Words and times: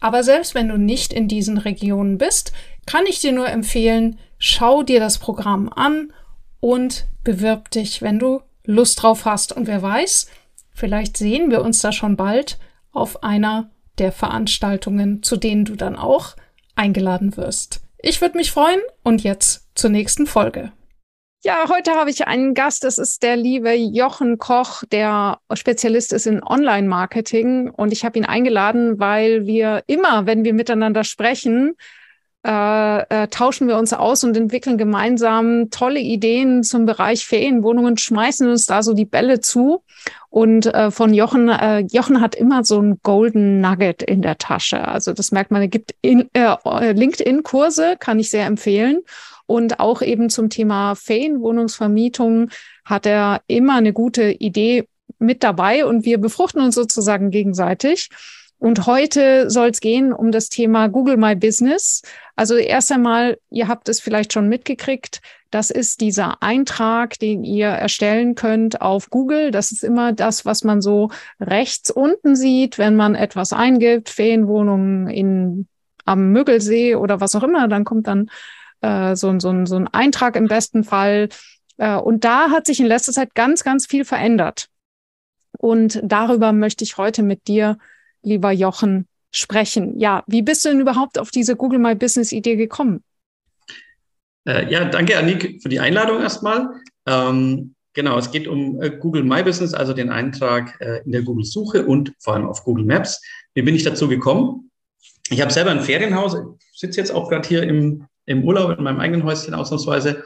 Aber 0.00 0.22
selbst 0.22 0.54
wenn 0.54 0.68
du 0.68 0.78
nicht 0.78 1.12
in 1.12 1.28
diesen 1.28 1.58
Regionen 1.58 2.18
bist, 2.18 2.52
kann 2.86 3.06
ich 3.06 3.20
dir 3.20 3.32
nur 3.32 3.48
empfehlen, 3.48 4.18
schau 4.38 4.82
dir 4.82 5.00
das 5.00 5.18
Programm 5.18 5.68
an 5.68 6.12
und 6.60 7.06
bewirb 7.24 7.70
dich, 7.70 8.02
wenn 8.02 8.18
du 8.18 8.40
Lust 8.64 9.02
drauf 9.02 9.24
hast. 9.24 9.52
Und 9.52 9.66
wer 9.66 9.82
weiß, 9.82 10.28
vielleicht 10.72 11.16
sehen 11.16 11.50
wir 11.50 11.62
uns 11.62 11.80
da 11.80 11.92
schon 11.92 12.16
bald 12.16 12.58
auf 12.92 13.22
einer 13.22 13.70
der 13.98 14.12
Veranstaltungen, 14.12 15.22
zu 15.22 15.36
denen 15.36 15.64
du 15.64 15.76
dann 15.76 15.96
auch 15.96 16.36
eingeladen 16.74 17.36
wirst. 17.36 17.80
Ich 17.98 18.20
würde 18.20 18.36
mich 18.36 18.52
freuen 18.52 18.80
und 19.02 19.22
jetzt 19.22 19.66
zur 19.74 19.90
nächsten 19.90 20.26
Folge. 20.26 20.72
Ja, 21.44 21.68
heute 21.68 21.92
habe 21.92 22.10
ich 22.10 22.26
einen 22.26 22.54
Gast, 22.54 22.82
das 22.82 22.98
ist 22.98 23.22
der 23.22 23.36
liebe 23.36 23.72
Jochen 23.72 24.38
Koch, 24.38 24.82
der 24.90 25.38
Spezialist 25.54 26.12
ist 26.12 26.26
in 26.26 26.42
Online-Marketing. 26.42 27.70
Und 27.70 27.92
ich 27.92 28.04
habe 28.04 28.18
ihn 28.18 28.24
eingeladen, 28.24 28.98
weil 28.98 29.46
wir 29.46 29.84
immer, 29.86 30.26
wenn 30.26 30.44
wir 30.44 30.54
miteinander 30.54 31.04
sprechen, 31.04 31.76
äh, 32.44 33.00
äh, 33.10 33.28
tauschen 33.28 33.68
wir 33.68 33.76
uns 33.76 33.92
aus 33.92 34.24
und 34.24 34.36
entwickeln 34.36 34.78
gemeinsam 34.78 35.70
tolle 35.70 36.00
Ideen 36.00 36.62
zum 36.62 36.86
Bereich 36.86 37.26
Ferienwohnungen, 37.26 37.96
schmeißen 37.96 38.48
uns 38.48 38.66
da 38.66 38.82
so 38.82 38.92
die 38.92 39.04
Bälle 39.04 39.40
zu. 39.40 39.84
Und 40.30 40.66
äh, 40.66 40.90
von 40.90 41.14
Jochen, 41.14 41.48
äh, 41.48 41.80
Jochen 41.90 42.20
hat 42.20 42.34
immer 42.34 42.64
so 42.64 42.80
ein 42.80 42.98
Golden 43.02 43.60
Nugget 43.60 44.02
in 44.02 44.22
der 44.22 44.38
Tasche. 44.38 44.86
Also 44.86 45.12
das 45.12 45.32
merkt 45.32 45.50
man, 45.50 45.62
er 45.62 45.68
gibt 45.68 45.94
in, 46.02 46.28
äh, 46.34 46.92
LinkedIn-Kurse, 46.92 47.96
kann 47.98 48.18
ich 48.18 48.30
sehr 48.30 48.46
empfehlen. 48.46 49.02
Und 49.46 49.80
auch 49.80 50.02
eben 50.02 50.28
zum 50.30 50.50
Thema 50.50 50.94
Ferienwohnungsvermietung 50.94 52.50
hat 52.84 53.06
er 53.06 53.42
immer 53.46 53.76
eine 53.76 53.92
gute 53.92 54.30
Idee 54.30 54.88
mit 55.18 55.42
dabei 55.42 55.86
und 55.86 56.04
wir 56.04 56.18
befruchten 56.18 56.60
uns 56.60 56.74
sozusagen 56.74 57.30
gegenseitig. 57.30 58.10
Und 58.58 58.86
heute 58.86 59.50
soll 59.50 59.68
es 59.68 59.80
gehen 59.80 60.12
um 60.12 60.32
das 60.32 60.48
Thema 60.48 60.88
Google 60.88 61.18
My 61.18 61.36
Business. 61.36 62.02
Also 62.36 62.56
erst 62.56 62.90
einmal, 62.90 63.38
ihr 63.50 63.68
habt 63.68 63.88
es 63.88 64.00
vielleicht 64.00 64.32
schon 64.32 64.48
mitgekriegt, 64.48 65.20
das 65.50 65.70
ist 65.70 66.00
dieser 66.00 66.42
Eintrag, 66.42 67.18
den 67.18 67.44
ihr 67.44 67.68
erstellen 67.68 68.34
könnt 68.34 68.80
auf 68.80 69.10
Google. 69.10 69.50
Das 69.50 69.70
ist 69.70 69.84
immer 69.84 70.12
das, 70.12 70.44
was 70.44 70.64
man 70.64 70.82
so 70.82 71.10
rechts 71.40 71.90
unten 71.90 72.34
sieht, 72.34 72.78
wenn 72.78 72.96
man 72.96 73.14
etwas 73.14 73.52
eingibt, 73.52 74.08
Ferienwohnungen 74.08 75.08
in 75.08 75.68
am 76.04 76.30
Müggelsee 76.30 76.94
oder 76.94 77.20
was 77.20 77.34
auch 77.34 77.42
immer, 77.42 77.68
dann 77.68 77.84
kommt 77.84 78.06
dann 78.06 78.30
äh, 78.86 79.16
so, 79.16 79.38
so, 79.38 79.66
so 79.66 79.76
ein 79.76 79.88
Eintrag 79.88 80.36
im 80.36 80.46
besten 80.46 80.84
Fall. 80.84 81.28
Äh, 81.78 81.96
und 81.96 82.24
da 82.24 82.50
hat 82.50 82.66
sich 82.66 82.80
in 82.80 82.86
letzter 82.86 83.12
Zeit 83.12 83.34
ganz, 83.34 83.64
ganz 83.64 83.86
viel 83.86 84.04
verändert. 84.04 84.68
Und 85.58 86.00
darüber 86.04 86.52
möchte 86.52 86.84
ich 86.84 86.96
heute 86.96 87.22
mit 87.22 87.48
dir, 87.48 87.78
lieber 88.22 88.52
Jochen, 88.52 89.06
sprechen. 89.32 89.98
Ja, 89.98 90.22
wie 90.26 90.42
bist 90.42 90.64
du 90.64 90.68
denn 90.68 90.80
überhaupt 90.80 91.18
auf 91.18 91.30
diese 91.30 91.56
Google 91.56 91.78
My 91.78 91.94
Business 91.94 92.32
Idee 92.32 92.56
gekommen? 92.56 93.02
Äh, 94.46 94.70
ja, 94.70 94.84
danke, 94.84 95.18
Annik, 95.18 95.60
für 95.62 95.68
die 95.68 95.80
Einladung 95.80 96.20
erstmal. 96.20 96.68
Ähm, 97.06 97.74
genau, 97.92 98.18
es 98.18 98.30
geht 98.30 98.46
um 98.46 98.80
äh, 98.80 98.90
Google 98.90 99.24
My 99.24 99.42
Business, 99.42 99.74
also 99.74 99.92
den 99.92 100.10
Eintrag 100.10 100.80
äh, 100.80 101.02
in 101.04 101.12
der 101.12 101.22
Google-Suche 101.22 101.84
und 101.84 102.12
vor 102.20 102.34
allem 102.34 102.46
auf 102.46 102.64
Google 102.64 102.84
Maps. 102.84 103.20
Wie 103.54 103.62
bin 103.62 103.74
ich 103.74 103.82
dazu 103.82 104.08
gekommen? 104.08 104.70
Ich 105.30 105.40
habe 105.40 105.52
selber 105.52 105.72
ein 105.72 105.80
Ferienhaus, 105.80 106.36
sitze 106.72 107.00
jetzt 107.00 107.10
auch 107.10 107.28
gerade 107.28 107.48
hier 107.48 107.64
im 107.64 108.06
im 108.26 108.44
Urlaub 108.44 108.76
in 108.76 108.84
meinem 108.84 109.00
eigenen 109.00 109.24
Häuschen 109.24 109.54
ausnahmsweise. 109.54 110.24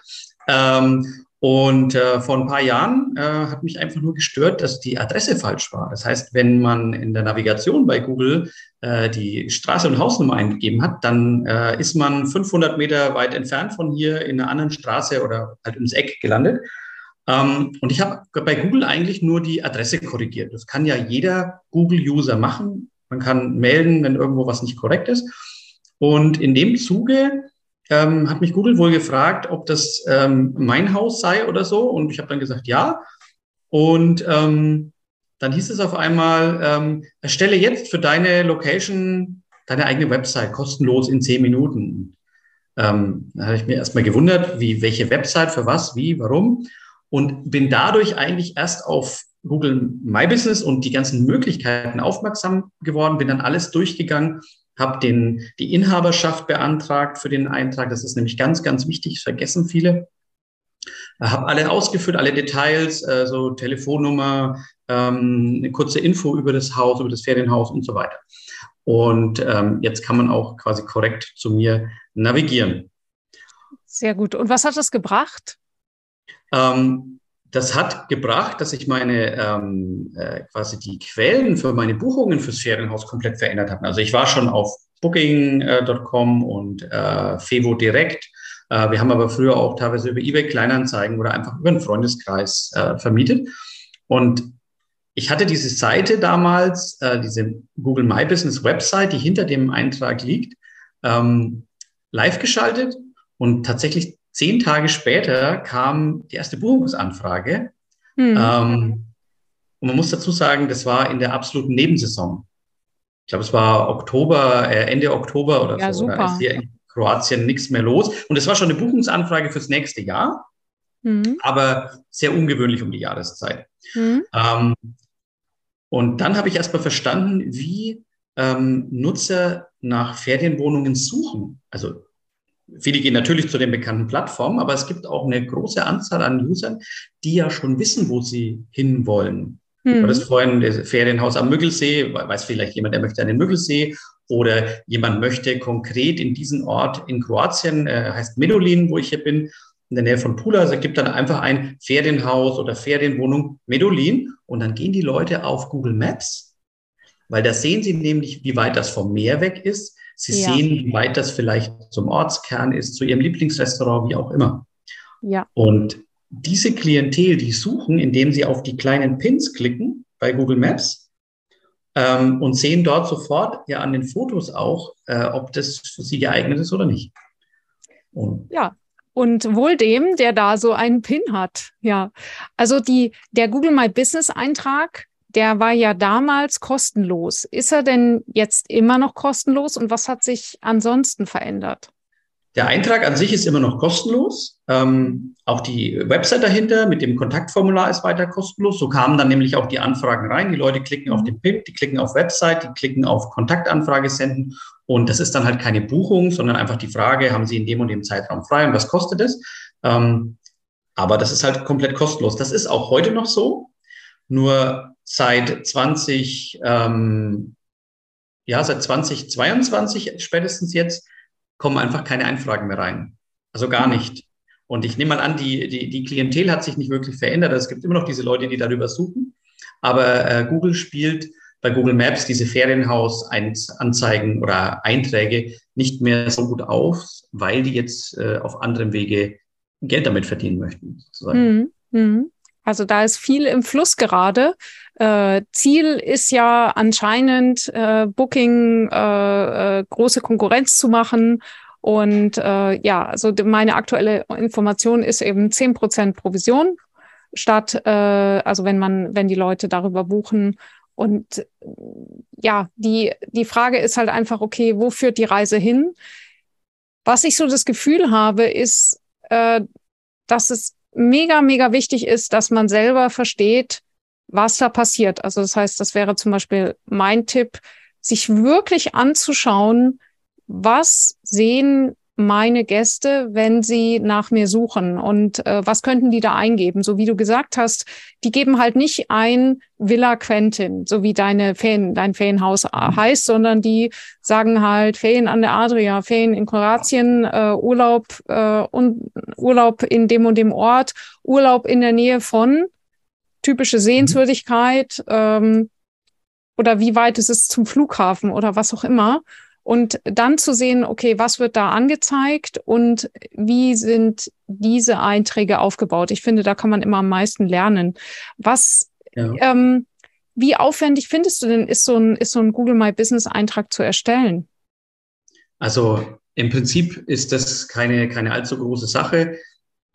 Ähm, 0.49 1.25
Und 1.43 1.94
äh, 1.94 2.20
vor 2.20 2.37
ein 2.37 2.47
paar 2.47 2.61
Jahren 2.61 3.14
äh, 3.17 3.23
hat 3.23 3.62
mich 3.62 3.79
einfach 3.79 4.02
nur 4.02 4.12
gestört, 4.12 4.61
dass 4.61 4.79
die 4.79 4.99
Adresse 4.99 5.37
falsch 5.37 5.73
war. 5.73 5.88
Das 5.88 6.05
heißt, 6.05 6.35
wenn 6.35 6.61
man 6.61 6.93
in 6.93 7.14
der 7.14 7.23
Navigation 7.23 7.87
bei 7.87 7.99
Google 7.99 8.50
äh, 8.82 9.08
die 9.08 9.49
Straße 9.49 9.88
und 9.88 9.97
Hausnummer 9.97 10.35
eingegeben 10.35 10.82
hat, 10.82 11.02
dann 11.02 11.47
äh, 11.47 11.81
ist 11.81 11.94
man 11.97 12.26
500 12.26 12.76
Meter 12.76 13.14
weit 13.14 13.35
entfernt 13.35 13.73
von 13.73 13.91
hier 13.91 14.26
in 14.26 14.38
einer 14.38 14.50
anderen 14.50 14.70
Straße 14.70 15.25
oder 15.25 15.56
halt 15.64 15.76
ums 15.76 15.94
Eck 15.94 16.20
gelandet. 16.20 16.61
Ähm, 17.26 17.73
und 17.81 17.91
ich 17.91 18.03
habe 18.03 18.20
bei 18.44 18.55
Google 18.55 18.85
eigentlich 18.85 19.23
nur 19.23 19.41
die 19.41 19.64
Adresse 19.64 19.99
korrigiert. 19.99 20.53
Das 20.53 20.67
kann 20.67 20.85
ja 20.85 20.96
jeder 20.96 21.62
Google-User 21.70 22.37
machen. 22.37 22.91
Man 23.08 23.19
kann 23.19 23.56
melden, 23.56 24.03
wenn 24.03 24.17
irgendwo 24.17 24.46
was 24.46 24.62
nicht 24.62 24.76
korrekt 24.76 25.08
ist. 25.08 25.26
Und 25.96 26.38
in 26.38 26.55
dem 26.55 26.76
Zuge 26.76 27.44
ähm, 27.90 28.31
hat 28.31 28.40
mich 28.40 28.52
Google 28.52 28.78
wohl 28.78 28.90
gefragt, 28.90 29.50
ob 29.50 29.66
das 29.66 30.04
ähm, 30.08 30.54
mein 30.56 30.94
Haus 30.94 31.20
sei 31.20 31.46
oder 31.46 31.64
so. 31.64 31.90
Und 31.90 32.10
ich 32.10 32.19
habe 32.19 32.28
dann 32.28 32.40
gesagt, 32.40 32.66
ja. 32.66 33.02
Und 33.69 34.25
ähm, 34.26 34.92
dann 35.38 35.52
hieß 35.52 35.70
es 35.70 35.81
auf 35.81 35.94
einmal, 35.94 36.60
ähm, 36.62 37.04
erstelle 37.20 37.56
jetzt 37.56 37.90
für 37.90 37.98
deine 37.98 38.42
Location 38.42 39.40
deine 39.70 39.87
eigene 39.87 40.10
Website 40.10 40.52
kostenlos 40.52 41.08
in 41.08 41.22
zehn 41.22 41.42
Minuten. 41.42 42.16
Ähm, 42.76 43.31
da 43.34 43.46
habe 43.46 43.56
ich 43.56 43.66
mir 43.66 43.76
erstmal 43.76 44.02
gewundert, 44.02 44.58
wie, 44.58 44.82
welche 44.82 45.08
Website, 45.10 45.52
für 45.52 45.64
was, 45.64 45.94
wie, 45.94 46.19
warum. 46.19 46.66
Und 47.08 47.52
bin 47.52 47.70
dadurch 47.70 48.16
eigentlich 48.16 48.56
erst 48.56 48.84
auf 48.84 49.22
Google 49.46 49.90
My 50.02 50.26
Business 50.26 50.60
und 50.60 50.84
die 50.84 50.90
ganzen 50.90 51.25
Möglichkeiten 51.25 52.00
aufmerksam 52.00 52.72
geworden, 52.82 53.19
bin 53.19 53.28
dann 53.28 53.40
alles 53.40 53.70
durchgegangen 53.70 54.40
habe 54.81 54.99
den, 54.99 55.47
die 55.59 55.75
Inhaberschaft 55.75 56.47
beantragt 56.47 57.19
für 57.19 57.29
den 57.29 57.47
Eintrag. 57.47 57.91
Das 57.91 58.03
ist 58.03 58.17
nämlich 58.17 58.37
ganz, 58.37 58.62
ganz 58.62 58.88
wichtig, 58.88 59.23
vergessen 59.23 59.69
viele. 59.69 60.09
Habe 61.21 61.47
alle 61.47 61.71
ausgeführt, 61.71 62.17
alle 62.17 62.32
Details, 62.32 63.06
äh, 63.06 63.27
so 63.27 63.50
Telefonnummer, 63.50 64.65
ähm, 64.88 65.56
eine 65.59 65.71
kurze 65.71 66.00
Info 66.00 66.37
über 66.37 66.53
das 66.53 66.75
Haus, 66.77 67.00
über 67.00 67.11
das 67.11 67.23
Ferienhaus 67.23 67.71
und 67.71 67.85
so 67.85 67.94
weiter. 67.94 68.17
Und 68.85 69.38
ähm, 69.47 69.79
jetzt 69.82 70.03
kann 70.03 70.17
man 70.17 70.31
auch 70.31 70.56
quasi 70.56 70.85
korrekt 70.85 71.32
zu 71.37 71.50
mir 71.50 71.91
navigieren. 72.15 72.91
Sehr 73.85 74.15
gut. 74.15 74.35
Und 74.35 74.49
was 74.49 74.65
hat 74.65 74.77
das 74.77 74.91
gebracht? 74.91 75.59
Ähm, 76.53 77.19
das 77.50 77.75
hat 77.75 78.08
gebracht, 78.08 78.61
dass 78.61 78.73
ich 78.73 78.87
meine 78.87 79.35
ähm, 79.37 80.12
äh, 80.17 80.43
quasi 80.52 80.79
die 80.79 80.99
Quellen 80.99 81.56
für 81.56 81.73
meine 81.73 81.94
Buchungen 81.94 82.38
fürs 82.38 82.61
Ferienhaus 82.61 83.06
komplett 83.06 83.38
verändert 83.38 83.70
habe. 83.70 83.87
Also 83.87 84.00
ich 84.00 84.12
war 84.12 84.26
schon 84.26 84.49
auf 84.49 84.73
Booking.com 85.00 86.44
und 86.44 86.82
äh, 86.82 87.38
Fevo 87.38 87.75
direkt. 87.75 88.29
Äh, 88.69 88.91
wir 88.91 89.00
haben 89.00 89.11
aber 89.11 89.29
früher 89.29 89.56
auch 89.56 89.76
teilweise 89.76 90.11
über 90.11 90.20
eBay 90.20 90.47
Kleinanzeigen 90.49 91.19
oder 91.19 91.32
einfach 91.32 91.58
über 91.58 91.70
einen 91.70 91.81
Freundeskreis 91.81 92.70
äh, 92.75 92.99
vermietet. 92.99 93.49
Und 94.06 94.43
ich 95.14 95.31
hatte 95.31 95.44
diese 95.44 95.69
Seite 95.69 96.19
damals, 96.19 97.00
äh, 97.00 97.20
diese 97.20 97.55
Google 97.82 98.05
My 98.05 98.25
Business 98.25 98.62
Website, 98.62 99.12
die 99.12 99.19
hinter 99.19 99.44
dem 99.44 99.70
Eintrag 99.70 100.23
liegt, 100.23 100.55
ähm, 101.03 101.67
live 102.12 102.38
geschaltet 102.38 102.94
und 103.38 103.64
tatsächlich 103.64 104.19
zehn 104.40 104.58
Tage 104.58 104.88
später 104.88 105.58
kam 105.58 106.26
die 106.28 106.37
erste 106.37 106.56
Buchungsanfrage. 106.56 107.72
Mhm. 108.16 108.38
Ähm, 108.38 109.04
und 109.81 109.88
man 109.88 109.96
muss 109.96 110.10
dazu 110.10 110.31
sagen, 110.31 110.66
das 110.66 110.87
war 110.87 111.10
in 111.10 111.19
der 111.19 111.34
absoluten 111.34 111.75
Nebensaison. 111.75 112.46
Ich 113.26 113.31
glaube, 113.31 113.44
es 113.44 113.52
war 113.52 113.90
Oktober, 113.90 114.66
äh, 114.66 114.90
Ende 114.90 115.12
Oktober 115.12 115.62
oder 115.62 115.78
ja, 115.78 115.92
so. 115.92 116.00
Super. 116.00 116.16
Da 116.16 116.25
ist 116.25 116.38
hier 116.38 116.54
in 116.54 116.70
Kroatien 116.88 117.44
nichts 117.44 117.69
mehr 117.69 117.82
los. 117.82 118.25
Und 118.31 118.37
es 118.38 118.46
war 118.46 118.54
schon 118.54 118.70
eine 118.70 118.78
Buchungsanfrage 118.78 119.50
fürs 119.50 119.69
nächste 119.69 120.00
Jahr, 120.00 120.46
mhm. 121.02 121.36
aber 121.43 121.98
sehr 122.08 122.32
ungewöhnlich 122.32 122.82
um 122.82 122.90
die 122.90 123.00
Jahreszeit. 123.00 123.66
Mhm. 123.94 124.25
Ähm, 124.34 124.75
und 125.90 126.19
dann 126.22 126.38
habe 126.38 126.48
ich 126.48 126.56
erst 126.56 126.72
mal 126.72 126.81
verstanden, 126.81 127.43
wie 127.52 128.06
ähm, 128.36 128.88
Nutzer 128.90 129.69
nach 129.82 130.16
Ferienwohnungen 130.16 130.94
suchen. 130.94 131.60
Also 131.70 132.06
Viele 132.78 133.00
gehen 133.00 133.14
natürlich 133.14 133.49
zu 133.49 133.58
den 133.58 133.70
bekannten 133.70 134.06
Plattformen, 134.06 134.61
aber 134.61 134.75
es 134.75 134.87
gibt 134.87 135.06
auch 135.06 135.26
eine 135.26 135.44
große 135.44 135.84
Anzahl 135.84 136.22
an 136.22 136.46
Usern, 136.46 136.81
die 137.25 137.34
ja 137.34 137.50
schon 137.50 137.78
wissen, 137.78 138.08
wo 138.08 138.20
sie 138.20 138.64
hinwollen. 138.70 139.61
Mhm. 139.84 140.06
Das 140.06 140.22
vorhin 140.25 140.61
das 140.61 140.88
Ferienhaus 140.88 141.37
am 141.37 141.49
Müggelsee, 141.49 142.12
weiß 142.12 142.44
vielleicht 142.44 142.75
jemand, 142.75 142.94
der 142.94 143.00
möchte 143.00 143.22
an 143.22 143.28
den 143.28 143.38
Müggelsee 143.38 143.96
oder 144.28 144.69
jemand 144.87 145.20
möchte 145.20 145.58
konkret 145.58 146.20
in 146.20 146.34
diesen 146.34 146.64
Ort 146.64 147.08
in 147.08 147.20
Kroatien, 147.20 147.87
äh, 147.87 148.12
heißt 148.12 148.38
Medulin, 148.38 148.90
wo 148.90 148.99
ich 148.99 149.08
hier 149.08 149.22
bin, 149.22 149.50
in 149.88 149.96
der 149.96 150.05
Nähe 150.05 150.19
von 150.19 150.37
Pula, 150.37 150.61
also 150.61 150.78
gibt 150.78 150.99
dann 150.99 151.08
einfach 151.08 151.40
ein 151.40 151.76
Ferienhaus 151.82 152.58
oder 152.58 152.76
Ferienwohnung 152.76 153.58
Medulin 153.67 154.32
und 154.46 154.61
dann 154.61 154.75
gehen 154.75 154.93
die 154.93 155.00
Leute 155.00 155.44
auf 155.44 155.69
Google 155.69 155.94
Maps, 155.94 156.55
weil 157.28 157.43
da 157.43 157.52
sehen 157.52 157.82
sie 157.82 157.94
nämlich, 157.94 158.44
wie 158.44 158.55
weit 158.55 158.76
das 158.76 158.90
vom 158.90 159.12
Meer 159.12 159.40
weg 159.40 159.62
ist 159.64 159.96
Sie 160.20 160.38
ja. 160.38 160.52
sehen, 160.52 160.84
wie 160.84 160.93
weit 160.93 161.17
das 161.17 161.31
vielleicht 161.31 161.72
zum 161.90 162.08
Ortskern 162.08 162.72
ist, 162.72 162.96
zu 162.96 163.05
Ihrem 163.05 163.20
Lieblingsrestaurant, 163.20 164.11
wie 164.11 164.17
auch 164.17 164.31
immer. 164.32 164.67
Ja. 165.22 165.46
Und 165.55 165.99
diese 166.28 166.75
Klientel, 166.75 167.38
die 167.38 167.52
suchen, 167.52 167.99
indem 167.99 168.31
sie 168.31 168.44
auf 168.44 168.62
die 168.62 168.76
kleinen 168.76 169.17
Pins 169.17 169.55
klicken 169.55 170.05
bei 170.19 170.32
Google 170.32 170.58
Maps 170.58 171.11
ähm, 171.94 172.43
und 172.43 172.52
sehen 172.52 172.84
dort 172.84 173.08
sofort 173.08 173.67
ja 173.67 173.81
an 173.81 173.94
den 173.94 174.05
Fotos 174.05 174.50
auch, 174.50 174.94
äh, 175.06 175.25
ob 175.25 175.52
das 175.52 175.78
für 175.78 176.02
sie 176.02 176.19
geeignet 176.19 176.58
ist 176.61 176.72
oder 176.75 176.84
nicht. 176.84 177.12
Und 178.12 178.46
ja, 178.50 178.76
und 179.14 179.55
wohl 179.55 179.78
dem, 179.78 180.17
der 180.17 180.34
da 180.34 180.58
so 180.58 180.72
einen 180.72 181.00
Pin 181.00 181.22
hat. 181.32 181.70
Ja, 181.81 182.12
also 182.58 182.78
die, 182.78 183.12
der 183.31 183.49
Google 183.49 183.72
My 183.72 183.88
Business 183.88 184.28
Eintrag 184.28 185.06
der 185.35 185.61
war 185.61 185.73
ja 185.73 185.94
damals 185.94 186.61
kostenlos. 186.61 187.44
Ist 187.44 187.73
er 187.73 187.82
denn 187.82 188.23
jetzt 188.27 188.67
immer 188.69 188.99
noch 188.99 189.15
kostenlos 189.15 189.77
und 189.77 189.91
was 189.91 190.09
hat 190.09 190.25
sich 190.25 190.59
ansonsten 190.61 191.27
verändert? 191.27 191.91
Der 192.56 192.67
Eintrag 192.67 193.06
an 193.06 193.17
sich 193.17 193.32
ist 193.32 193.47
immer 193.47 193.61
noch 193.61 193.79
kostenlos. 193.79 194.59
Ähm, 194.67 195.37
auch 195.44 195.61
die 195.61 196.03
Website 196.05 196.43
dahinter 196.43 196.87
mit 196.87 197.00
dem 197.00 197.15
Kontaktformular 197.15 197.88
ist 197.88 198.03
weiter 198.03 198.27
kostenlos. 198.27 198.81
So 198.81 198.88
kamen 198.88 199.17
dann 199.19 199.29
nämlich 199.29 199.55
auch 199.55 199.67
die 199.67 199.79
Anfragen 199.79 200.32
rein. 200.32 200.50
Die 200.50 200.59
Leute 200.59 200.82
klicken 200.82 201.12
auf 201.12 201.21
mhm. 201.21 201.27
den 201.27 201.41
Pin, 201.41 201.62
die 201.67 201.73
klicken 201.73 202.00
auf 202.00 202.17
Website, 202.17 202.65
die 202.65 202.73
klicken 202.77 203.05
auf 203.05 203.31
Kontaktanfrage 203.31 204.11
senden. 204.11 204.56
Und 204.87 205.09
das 205.09 205.21
ist 205.21 205.32
dann 205.37 205.44
halt 205.44 205.61
keine 205.61 205.81
Buchung, 205.81 206.32
sondern 206.32 206.56
einfach 206.56 206.77
die 206.77 206.88
Frage, 206.88 207.31
haben 207.31 207.47
Sie 207.47 207.56
in 207.56 207.67
dem 207.67 207.81
und 207.81 207.88
dem 207.88 208.03
Zeitraum 208.03 208.44
frei 208.44 208.67
und 208.67 208.75
was 208.75 208.88
kostet 208.88 209.21
es? 209.21 209.41
Ähm, 209.85 210.37
aber 210.97 211.19
das 211.19 211.31
ist 211.31 211.44
halt 211.44 211.65
komplett 211.65 211.94
kostenlos. 211.94 212.35
Das 212.35 212.50
ist 212.50 212.67
auch 212.67 212.91
heute 212.91 213.12
noch 213.12 213.27
so. 213.27 213.69
Nur 214.31 214.94
seit 215.05 215.67
20, 215.67 216.61
ähm, 216.65 217.56
ja, 218.47 218.65
seit 218.65 218.82
2022 218.82 220.23
spätestens 220.23 220.73
jetzt 220.73 221.06
kommen 221.59 221.77
einfach 221.79 222.05
keine 222.05 222.25
Einfragen 222.25 222.69
mehr 222.69 222.79
rein. 222.79 223.19
Also 223.53 223.69
gar 223.69 223.87
mhm. 223.89 223.96
nicht. 223.96 224.25
Und 224.67 224.84
ich 224.84 224.96
nehme 224.96 225.17
mal 225.17 225.20
an, 225.20 225.37
die, 225.37 225.69
die, 225.69 225.91
die 225.91 226.05
Klientel 226.05 226.51
hat 226.51 226.63
sich 226.63 226.77
nicht 226.77 226.91
wirklich 226.91 227.17
verändert. 227.17 227.53
Es 227.53 227.69
gibt 227.69 227.84
immer 227.84 227.94
noch 227.94 228.05
diese 228.05 228.22
Leute, 228.22 228.46
die 228.46 228.56
darüber 228.56 228.87
suchen. 228.87 229.34
Aber 229.81 230.31
äh, 230.31 230.46
Google 230.49 230.75
spielt 230.75 231.29
bei 231.60 231.70
Google 231.70 231.94
Maps 231.94 232.27
diese 232.27 232.46
Ferienhaus-Anzeigen 232.46 234.41
oder 234.41 234.84
Einträge 234.84 235.56
nicht 235.75 236.01
mehr 236.01 236.31
so 236.31 236.46
gut 236.46 236.63
auf, 236.63 237.05
weil 237.32 237.65
die 237.65 237.75
jetzt 237.75 238.17
äh, 238.17 238.39
auf 238.39 238.63
anderem 238.63 238.93
Wege 238.93 239.41
Geld 239.82 240.06
damit 240.06 240.27
verdienen 240.27 240.58
möchten. 240.58 241.01
Sozusagen. 241.01 241.56
Mhm. 241.56 241.72
Mhm. 241.91 242.31
Also 242.70 242.84
da 242.84 243.03
ist 243.03 243.17
viel 243.17 243.46
im 243.46 243.65
Fluss 243.65 243.96
gerade. 243.96 244.55
Äh, 244.94 245.43
Ziel 245.50 245.86
ist 245.96 246.31
ja 246.31 246.69
anscheinend, 246.69 247.69
äh, 247.74 248.06
Booking 248.06 248.89
äh, 248.93 249.81
äh, 249.81 249.84
große 249.91 250.20
Konkurrenz 250.20 250.77
zu 250.77 250.89
machen. 250.89 251.43
Und 251.81 252.39
äh, 252.39 252.81
ja, 252.86 253.06
also 253.06 253.32
meine 253.43 253.74
aktuelle 253.74 254.24
Information 254.39 255.03
ist 255.03 255.20
eben 255.20 255.50
zehn 255.50 255.74
Prozent 255.74 256.17
Provision 256.17 256.77
statt, 257.34 257.74
äh, 257.84 257.91
also 257.91 258.62
wenn 258.62 258.79
man, 258.79 259.17
wenn 259.17 259.27
die 259.27 259.34
Leute 259.34 259.69
darüber 259.69 260.05
buchen. 260.05 260.56
Und 260.94 261.44
ja, 262.36 262.69
die, 262.77 263.12
die 263.32 263.44
Frage 263.44 263.79
ist 263.79 263.96
halt 263.96 264.10
einfach, 264.10 264.41
okay, 264.41 264.77
wo 264.77 264.91
führt 264.91 265.19
die 265.19 265.24
Reise 265.24 265.56
hin? 265.56 265.93
Was 267.05 267.24
ich 267.24 267.36
so 267.36 267.48
das 267.48 267.65
Gefühl 267.65 268.12
habe, 268.12 268.44
ist, 268.44 269.00
dass 269.29 270.50
es 270.50 270.74
mega, 270.93 271.43
mega 271.43 271.73
wichtig 271.73 272.06
ist, 272.06 272.32
dass 272.32 272.51
man 272.51 272.69
selber 272.69 273.11
versteht, 273.11 273.81
was 274.29 274.56
da 274.56 274.69
passiert. 274.69 275.25
Also 275.25 275.41
das 275.41 275.56
heißt, 275.56 275.81
das 275.81 275.94
wäre 275.94 276.15
zum 276.17 276.32
Beispiel 276.32 276.77
mein 276.85 277.27
Tipp, 277.27 277.61
sich 278.01 278.29
wirklich 278.29 278.94
anzuschauen, 278.94 280.01
was 280.47 281.19
sehen 281.23 281.97
meine 282.20 282.65
Gäste, 282.65 283.29
wenn 283.32 283.62
sie 283.62 284.00
nach 284.00 284.31
mir 284.31 284.46
suchen? 284.46 284.98
Und 284.98 285.44
äh, 285.46 285.67
was 285.67 285.82
könnten 285.82 286.10
die 286.10 286.20
da 286.20 286.34
eingeben? 286.34 286.82
So 286.82 286.96
wie 286.96 287.05
du 287.05 287.17
gesagt 287.17 287.56
hast, 287.56 287.86
die 288.22 288.31
geben 288.31 288.58
halt 288.58 288.77
nicht 288.77 289.10
ein 289.10 289.60
Villa 289.79 290.17
Quentin, 290.17 290.86
so 290.86 291.03
wie 291.03 291.15
deine 291.15 291.55
Ferien, 291.55 291.94
dein 291.94 292.15
Ferienhaus 292.15 292.65
mhm. 292.65 292.96
heißt, 292.96 293.24
sondern 293.24 293.62
die 293.62 293.91
sagen 294.20 294.60
halt 294.60 294.96
Ferien 294.96 295.27
an 295.27 295.41
der 295.41 295.53
Adria, 295.53 296.03
Ferien 296.03 296.34
in 296.34 296.46
Kroatien, 296.46 297.24
äh, 297.24 297.55
Urlaub 297.55 298.06
äh, 298.29 298.60
und 298.70 299.10
Urlaub 299.36 299.82
in 299.82 300.06
dem 300.06 300.27
und 300.27 300.36
dem 300.36 300.53
Ort, 300.53 300.93
Urlaub 301.22 301.67
in 301.67 301.81
der 301.81 301.93
Nähe 301.93 302.20
von 302.20 302.67
typische 303.43 303.79
mhm. 303.79 303.82
Sehenswürdigkeit 303.82 305.03
ähm, 305.08 305.70
oder 306.56 306.79
wie 306.79 306.94
weit 306.94 307.19
ist 307.19 307.31
es 307.31 307.48
zum 307.48 307.65
Flughafen 307.65 308.31
oder 308.31 308.55
was 308.55 308.74
auch 308.74 308.84
immer. 308.84 309.22
Und 309.62 310.00
dann 310.05 310.38
zu 310.38 310.55
sehen, 310.55 310.84
okay, 310.84 311.19
was 311.19 311.38
wird 311.38 311.55
da 311.56 311.70
angezeigt 311.70 312.60
und 312.64 313.10
wie 313.32 313.74
sind 313.74 314.32
diese 314.46 314.98
Einträge 314.98 315.58
aufgebaut? 315.58 316.10
Ich 316.10 316.22
finde, 316.22 316.43
da 316.43 316.55
kann 316.55 316.70
man 316.70 316.82
immer 316.82 316.98
am 316.98 317.08
meisten 317.08 317.46
lernen. 317.46 317.94
Was, 318.38 318.90
ja. 319.14 319.32
ähm, 319.40 319.86
wie 320.34 320.56
aufwendig 320.56 321.08
findest 321.08 321.43
du 321.43 321.46
denn, 321.46 321.69
ist 321.69 321.84
so 321.84 321.96
ein, 321.96 322.17
ist 322.17 322.32
so 322.32 322.40
ein 322.40 322.52
Google 322.52 322.74
My 322.74 322.93
Business 322.93 323.26
Eintrag 323.26 323.72
zu 323.72 323.82
erstellen? 323.82 324.48
Also 325.58 326.19
im 326.34 326.48
Prinzip 326.48 326.96
ist 327.06 327.32
das 327.32 327.69
keine, 327.69 328.08
keine 328.08 328.32
allzu 328.32 328.56
große 328.56 328.86
Sache. 328.86 329.38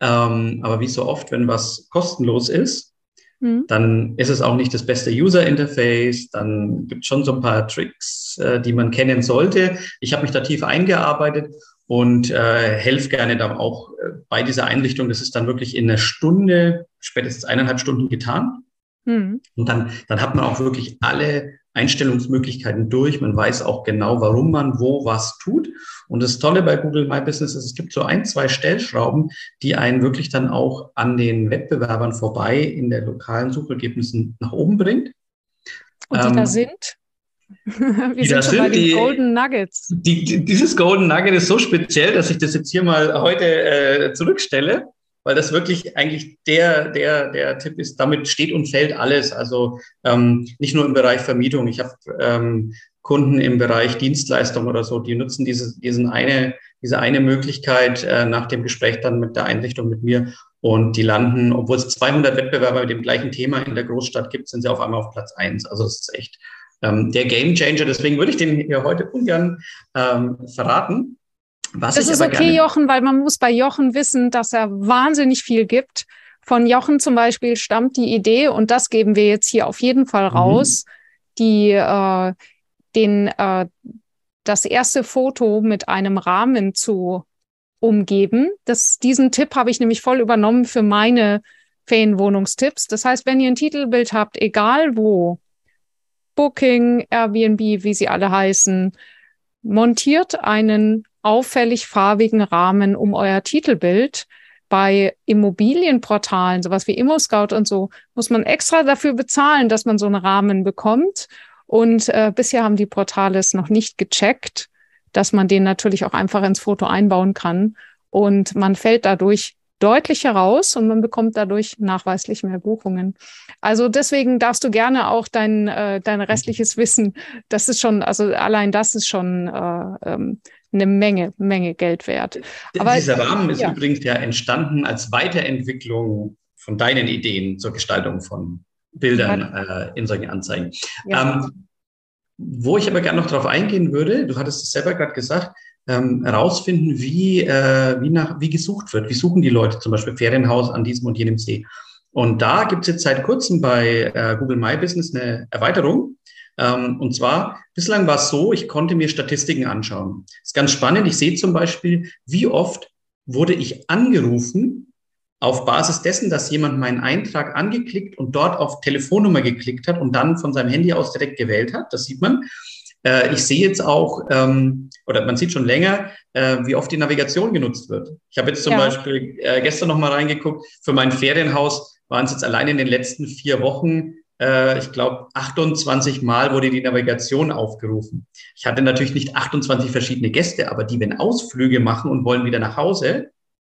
Ähm, 0.00 0.60
aber 0.62 0.80
wie 0.80 0.88
so 0.88 1.06
oft, 1.06 1.32
wenn 1.32 1.48
was 1.48 1.88
kostenlos 1.90 2.48
ist, 2.48 2.94
Mhm. 3.40 3.64
Dann 3.68 4.14
ist 4.16 4.28
es 4.28 4.42
auch 4.42 4.56
nicht 4.56 4.72
das 4.72 4.86
beste 4.86 5.10
User-Interface. 5.10 6.30
Dann 6.30 6.86
gibt 6.86 7.04
es 7.04 7.06
schon 7.06 7.24
so 7.24 7.34
ein 7.34 7.40
paar 7.40 7.68
Tricks, 7.68 8.38
äh, 8.38 8.60
die 8.60 8.72
man 8.72 8.90
kennen 8.90 9.22
sollte. 9.22 9.78
Ich 10.00 10.12
habe 10.12 10.22
mich 10.22 10.30
da 10.30 10.40
tief 10.40 10.62
eingearbeitet 10.62 11.54
und 11.86 12.30
äh, 12.30 12.78
helfe 12.78 13.08
gerne 13.08 13.36
da 13.36 13.56
auch 13.56 13.92
äh, 13.92 14.18
bei 14.28 14.42
dieser 14.42 14.66
Einrichtung. 14.66 15.08
Das 15.08 15.20
ist 15.20 15.36
dann 15.36 15.46
wirklich 15.46 15.76
in 15.76 15.88
einer 15.88 15.98
Stunde, 15.98 16.86
spätestens 17.00 17.44
eineinhalb 17.44 17.80
Stunden 17.80 18.08
getan. 18.08 18.64
Mhm. 19.04 19.40
Und 19.54 19.68
dann, 19.68 19.90
dann 20.08 20.20
hat 20.20 20.34
man 20.34 20.44
auch 20.44 20.58
wirklich 20.58 20.98
alle 21.00 21.58
Einstellungsmöglichkeiten 21.76 22.88
durch. 22.88 23.20
Man 23.20 23.36
weiß 23.36 23.62
auch 23.62 23.84
genau, 23.84 24.20
warum 24.20 24.50
man 24.50 24.80
wo 24.80 25.04
was 25.04 25.38
tut. 25.38 25.68
Und 26.08 26.22
das 26.22 26.38
Tolle 26.38 26.62
bei 26.62 26.76
Google 26.76 27.06
My 27.06 27.20
Business 27.20 27.54
ist, 27.54 27.64
es 27.64 27.74
gibt 27.74 27.92
so 27.92 28.02
ein, 28.02 28.24
zwei 28.24 28.48
Stellschrauben, 28.48 29.30
die 29.62 29.76
einen 29.76 30.02
wirklich 30.02 30.30
dann 30.30 30.48
auch 30.48 30.90
an 30.94 31.16
den 31.16 31.50
Wettbewerbern 31.50 32.12
vorbei 32.12 32.60
in 32.60 32.90
der 32.90 33.02
lokalen 33.02 33.52
Suchergebnissen 33.52 34.36
nach 34.40 34.52
oben 34.52 34.78
bringt. 34.78 35.12
Und 36.08 36.22
die 36.22 36.28
ähm, 36.28 36.36
da 36.36 36.46
sind? 36.46 36.96
Wir 37.64 38.14
die 38.14 38.26
sind 38.26 38.44
schon 38.44 38.58
bei 38.58 38.68
den 38.70 38.84
die, 38.84 38.92
Golden 38.92 39.34
Nuggets. 39.34 39.88
Die, 39.90 40.24
die, 40.24 40.44
dieses 40.44 40.76
Golden 40.76 41.06
Nugget 41.06 41.34
ist 41.34 41.46
so 41.46 41.58
speziell, 41.58 42.14
dass 42.14 42.30
ich 42.30 42.38
das 42.38 42.54
jetzt 42.54 42.70
hier 42.70 42.82
mal 42.82 43.20
heute 43.20 43.44
äh, 43.44 44.12
zurückstelle 44.14 44.88
weil 45.26 45.34
das 45.34 45.50
wirklich 45.50 45.96
eigentlich 45.96 46.38
der, 46.46 46.90
der, 46.90 47.32
der 47.32 47.58
Tipp 47.58 47.80
ist, 47.80 47.96
damit 47.96 48.28
steht 48.28 48.52
und 48.52 48.68
fällt 48.68 48.92
alles. 48.92 49.32
Also 49.32 49.80
ähm, 50.04 50.46
nicht 50.60 50.72
nur 50.72 50.86
im 50.86 50.94
Bereich 50.94 51.20
Vermietung. 51.20 51.66
Ich 51.66 51.80
habe 51.80 51.96
ähm, 52.20 52.72
Kunden 53.02 53.40
im 53.40 53.58
Bereich 53.58 53.98
Dienstleistung 53.98 54.68
oder 54.68 54.84
so, 54.84 55.00
die 55.00 55.16
nutzen 55.16 55.44
diese, 55.44 55.80
diesen 55.80 56.08
eine, 56.08 56.54
diese 56.80 57.00
eine 57.00 57.18
Möglichkeit 57.18 58.04
äh, 58.04 58.24
nach 58.24 58.46
dem 58.46 58.62
Gespräch 58.62 59.00
dann 59.00 59.18
mit 59.18 59.34
der 59.34 59.46
Einrichtung 59.46 59.88
mit 59.88 60.04
mir 60.04 60.32
und 60.60 60.96
die 60.96 61.02
landen, 61.02 61.52
obwohl 61.52 61.78
es 61.78 61.88
200 61.88 62.36
Wettbewerber 62.36 62.82
mit 62.82 62.90
dem 62.90 63.02
gleichen 63.02 63.32
Thema 63.32 63.58
in 63.66 63.74
der 63.74 63.82
Großstadt 63.82 64.30
gibt, 64.30 64.48
sind 64.48 64.62
sie 64.62 64.70
auf 64.70 64.78
einmal 64.78 65.00
auf 65.00 65.12
Platz 65.12 65.32
eins. 65.32 65.66
Also 65.66 65.86
es 65.86 66.02
ist 66.02 66.14
echt 66.14 66.38
ähm, 66.82 67.10
der 67.10 67.24
Game 67.24 67.56
Changer. 67.56 67.84
Deswegen 67.84 68.16
würde 68.16 68.30
ich 68.30 68.36
den 68.36 68.60
hier 68.60 68.84
heute 68.84 69.10
ungern 69.10 69.58
ähm, 69.96 70.38
verraten. 70.54 71.18
Was 71.78 71.96
das 71.96 72.08
ist 72.08 72.20
okay, 72.20 72.56
Jochen, 72.56 72.88
weil 72.88 73.00
man 73.02 73.18
muss 73.18 73.38
bei 73.38 73.50
Jochen 73.50 73.94
wissen, 73.94 74.30
dass 74.30 74.52
er 74.52 74.70
wahnsinnig 74.70 75.42
viel 75.42 75.66
gibt. 75.66 76.06
Von 76.40 76.66
Jochen 76.66 77.00
zum 77.00 77.14
Beispiel 77.14 77.56
stammt 77.56 77.96
die 77.96 78.14
Idee, 78.14 78.48
und 78.48 78.70
das 78.70 78.88
geben 78.88 79.16
wir 79.16 79.26
jetzt 79.26 79.48
hier 79.48 79.66
auf 79.66 79.80
jeden 79.80 80.06
Fall 80.06 80.30
mhm. 80.30 80.36
raus, 80.36 80.84
mhm. 80.86 80.90
die 81.38 81.70
äh, 81.72 82.32
den 82.94 83.28
äh, 83.28 83.66
das 84.44 84.64
erste 84.64 85.04
Foto 85.04 85.60
mit 85.60 85.88
einem 85.88 86.18
Rahmen 86.18 86.74
zu 86.74 87.24
umgeben. 87.80 88.50
Das, 88.64 88.98
diesen 88.98 89.32
Tipp 89.32 89.54
habe 89.54 89.70
ich 89.70 89.80
nämlich 89.80 90.00
voll 90.00 90.20
übernommen 90.20 90.64
für 90.64 90.82
meine 90.82 91.42
Ferienwohnungstipps. 91.86 92.86
Das 92.86 93.04
heißt, 93.04 93.26
wenn 93.26 93.40
ihr 93.40 93.50
ein 93.50 93.54
Titelbild 93.54 94.12
habt, 94.12 94.40
egal 94.40 94.96
wo, 94.96 95.38
Booking, 96.34 97.06
Airbnb, 97.10 97.60
wie 97.60 97.94
sie 97.94 98.08
alle 98.08 98.30
heißen, 98.30 98.92
montiert 99.62 100.42
einen 100.42 101.04
auffällig 101.26 101.88
farbigen 101.88 102.40
Rahmen 102.40 102.94
um 102.94 103.12
euer 103.12 103.42
Titelbild. 103.42 104.26
Bei 104.68 105.16
Immobilienportalen, 105.26 106.62
sowas 106.62 106.86
wie 106.86 106.94
ImmoScout 106.96 107.54
und 107.54 107.68
so, 107.68 107.90
muss 108.14 108.30
man 108.30 108.44
extra 108.44 108.84
dafür 108.84 109.12
bezahlen, 109.12 109.68
dass 109.68 109.84
man 109.84 109.98
so 109.98 110.06
einen 110.06 110.14
Rahmen 110.14 110.64
bekommt. 110.64 111.26
Und 111.66 112.08
äh, 112.08 112.32
bisher 112.34 112.62
haben 112.62 112.76
die 112.76 112.86
Portale 112.86 113.38
es 113.38 113.54
noch 113.54 113.68
nicht 113.68 113.98
gecheckt, 113.98 114.68
dass 115.12 115.32
man 115.32 115.48
den 115.48 115.64
natürlich 115.64 116.04
auch 116.04 116.12
einfach 116.12 116.44
ins 116.44 116.60
Foto 116.60 116.86
einbauen 116.86 117.34
kann. 117.34 117.76
Und 118.10 118.54
man 118.54 118.76
fällt 118.76 119.04
dadurch 119.04 119.56
deutlich 119.78 120.24
heraus 120.24 120.76
und 120.76 120.88
man 120.88 121.00
bekommt 121.00 121.36
dadurch 121.36 121.78
nachweislich 121.78 122.42
mehr 122.42 122.58
Buchungen. 122.58 123.14
Also 123.60 123.88
deswegen 123.88 124.38
darfst 124.38 124.64
du 124.64 124.70
gerne 124.70 125.10
auch 125.10 125.28
dein, 125.28 125.68
äh, 125.68 126.00
dein 126.00 126.20
restliches 126.20 126.76
Wissen, 126.76 127.14
das 127.48 127.68
ist 127.68 127.80
schon, 127.80 128.02
also 128.02 128.32
allein 128.32 128.72
das 128.72 128.94
ist 128.94 129.06
schon 129.06 129.48
äh, 129.48 130.10
ähm, 130.10 130.40
eine 130.72 130.86
Menge, 130.86 131.32
Menge 131.38 131.74
Geld 131.74 132.06
wert. 132.06 132.40
Aber, 132.78 132.94
Dieser 132.94 133.18
Rahmen 133.18 133.50
ist 133.50 133.60
ja. 133.60 133.70
übrigens 133.70 134.02
ja 134.04 134.14
entstanden 134.14 134.84
als 134.84 135.12
Weiterentwicklung 135.12 136.36
von 136.56 136.78
deinen 136.78 137.08
Ideen 137.08 137.58
zur 137.58 137.72
Gestaltung 137.72 138.20
von 138.20 138.64
Bildern 138.92 139.40
äh, 139.54 139.98
in 139.98 140.06
solchen 140.06 140.30
Anzeigen. 140.30 140.70
Ja. 141.06 141.40
Ähm, 141.40 141.66
wo 142.38 142.76
ich 142.76 142.88
aber 142.88 143.00
gerne 143.00 143.20
noch 143.20 143.28
darauf 143.28 143.46
eingehen 143.46 143.92
würde, 143.92 144.26
du 144.26 144.36
hattest 144.36 144.62
es 144.62 144.70
selber 144.70 144.94
gerade 144.94 145.12
gesagt, 145.12 145.56
ähm, 145.88 146.24
herausfinden, 146.24 146.98
wie, 146.98 147.42
äh, 147.42 148.00
wie, 148.00 148.10
nach, 148.10 148.40
wie 148.40 148.50
gesucht 148.50 148.92
wird. 148.92 149.08
Wie 149.08 149.14
suchen 149.14 149.42
die 149.42 149.50
Leute 149.50 149.78
zum 149.78 149.92
Beispiel 149.92 150.16
Ferienhaus 150.16 150.70
an 150.70 150.84
diesem 150.84 151.06
und 151.06 151.16
jenem 151.16 151.38
See? 151.38 151.64
Und 152.10 152.42
da 152.42 152.64
gibt 152.64 152.82
es 152.82 152.88
jetzt 152.88 153.02
seit 153.04 153.22
kurzem 153.22 153.60
bei 153.60 154.10
äh, 154.14 154.36
Google 154.38 154.56
My 154.56 154.76
Business 154.76 155.14
eine 155.14 155.46
Erweiterung. 155.50 156.15
Ähm, 156.58 157.00
und 157.00 157.14
zwar, 157.14 157.62
bislang 157.74 158.06
war 158.06 158.16
es 158.16 158.30
so, 158.30 158.52
ich 158.52 158.68
konnte 158.68 158.94
mir 158.94 159.08
Statistiken 159.08 159.66
anschauen. 159.66 160.24
Das 160.26 160.48
ist 160.48 160.54
ganz 160.54 160.70
spannend. 160.70 161.06
Ich 161.06 161.16
sehe 161.16 161.34
zum 161.34 161.52
Beispiel, 161.52 162.10
wie 162.24 162.46
oft 162.46 162.90
wurde 163.26 163.54
ich 163.54 163.90
angerufen 163.90 164.92
auf 165.40 165.64
Basis 165.64 166.02
dessen, 166.02 166.30
dass 166.30 166.50
jemand 166.50 166.78
meinen 166.78 167.00
Eintrag 167.00 167.54
angeklickt 167.56 168.16
und 168.16 168.34
dort 168.34 168.58
auf 168.58 168.80
Telefonnummer 168.80 169.42
geklickt 169.42 169.86
hat 169.86 170.00
und 170.00 170.12
dann 170.12 170.38
von 170.38 170.52
seinem 170.52 170.70
Handy 170.70 170.92
aus 170.92 171.12
direkt 171.12 171.36
gewählt 171.36 171.74
hat. 171.74 171.92
Das 171.92 172.04
sieht 172.04 172.22
man. 172.22 172.44
Äh, 173.06 173.34
ich 173.34 173.44
sehe 173.44 173.60
jetzt 173.60 173.84
auch, 173.84 174.26
ähm, 174.30 174.88
oder 175.06 175.26
man 175.26 175.36
sieht 175.36 175.52
schon 175.52 175.66
länger, 175.66 176.10
äh, 176.32 176.58
wie 176.64 176.74
oft 176.74 176.90
die 176.90 176.96
Navigation 176.96 177.52
genutzt 177.52 177.90
wird. 177.90 178.08
Ich 178.30 178.38
habe 178.38 178.48
jetzt 178.48 178.64
zum 178.64 178.72
ja. 178.72 178.78
Beispiel 178.78 179.36
äh, 179.40 179.60
gestern 179.60 179.88
noch 179.88 179.98
mal 179.98 180.12
reingeguckt, 180.12 180.66
für 180.82 180.92
mein 180.92 181.12
Ferienhaus 181.12 181.98
waren 182.08 182.24
es 182.24 182.32
jetzt 182.32 182.44
allein 182.44 182.68
in 182.68 182.78
den 182.78 182.88
letzten 182.88 183.26
vier 183.26 183.60
Wochen 183.60 184.14
äh, 184.40 184.78
ich 184.78 184.92
glaube, 184.92 185.28
28 185.34 186.22
Mal 186.22 186.52
wurde 186.52 186.70
die 186.70 186.80
Navigation 186.80 187.50
aufgerufen. 187.50 188.26
Ich 188.54 188.66
hatte 188.66 188.82
natürlich 188.82 189.14
nicht 189.14 189.36
28 189.36 189.90
verschiedene 189.90 190.30
Gäste, 190.30 190.70
aber 190.70 190.84
die, 190.84 191.00
wenn 191.00 191.18
Ausflüge 191.18 191.80
machen 191.80 192.10
und 192.10 192.24
wollen 192.24 192.44
wieder 192.44 192.58
nach 192.58 192.76
Hause, 192.76 193.30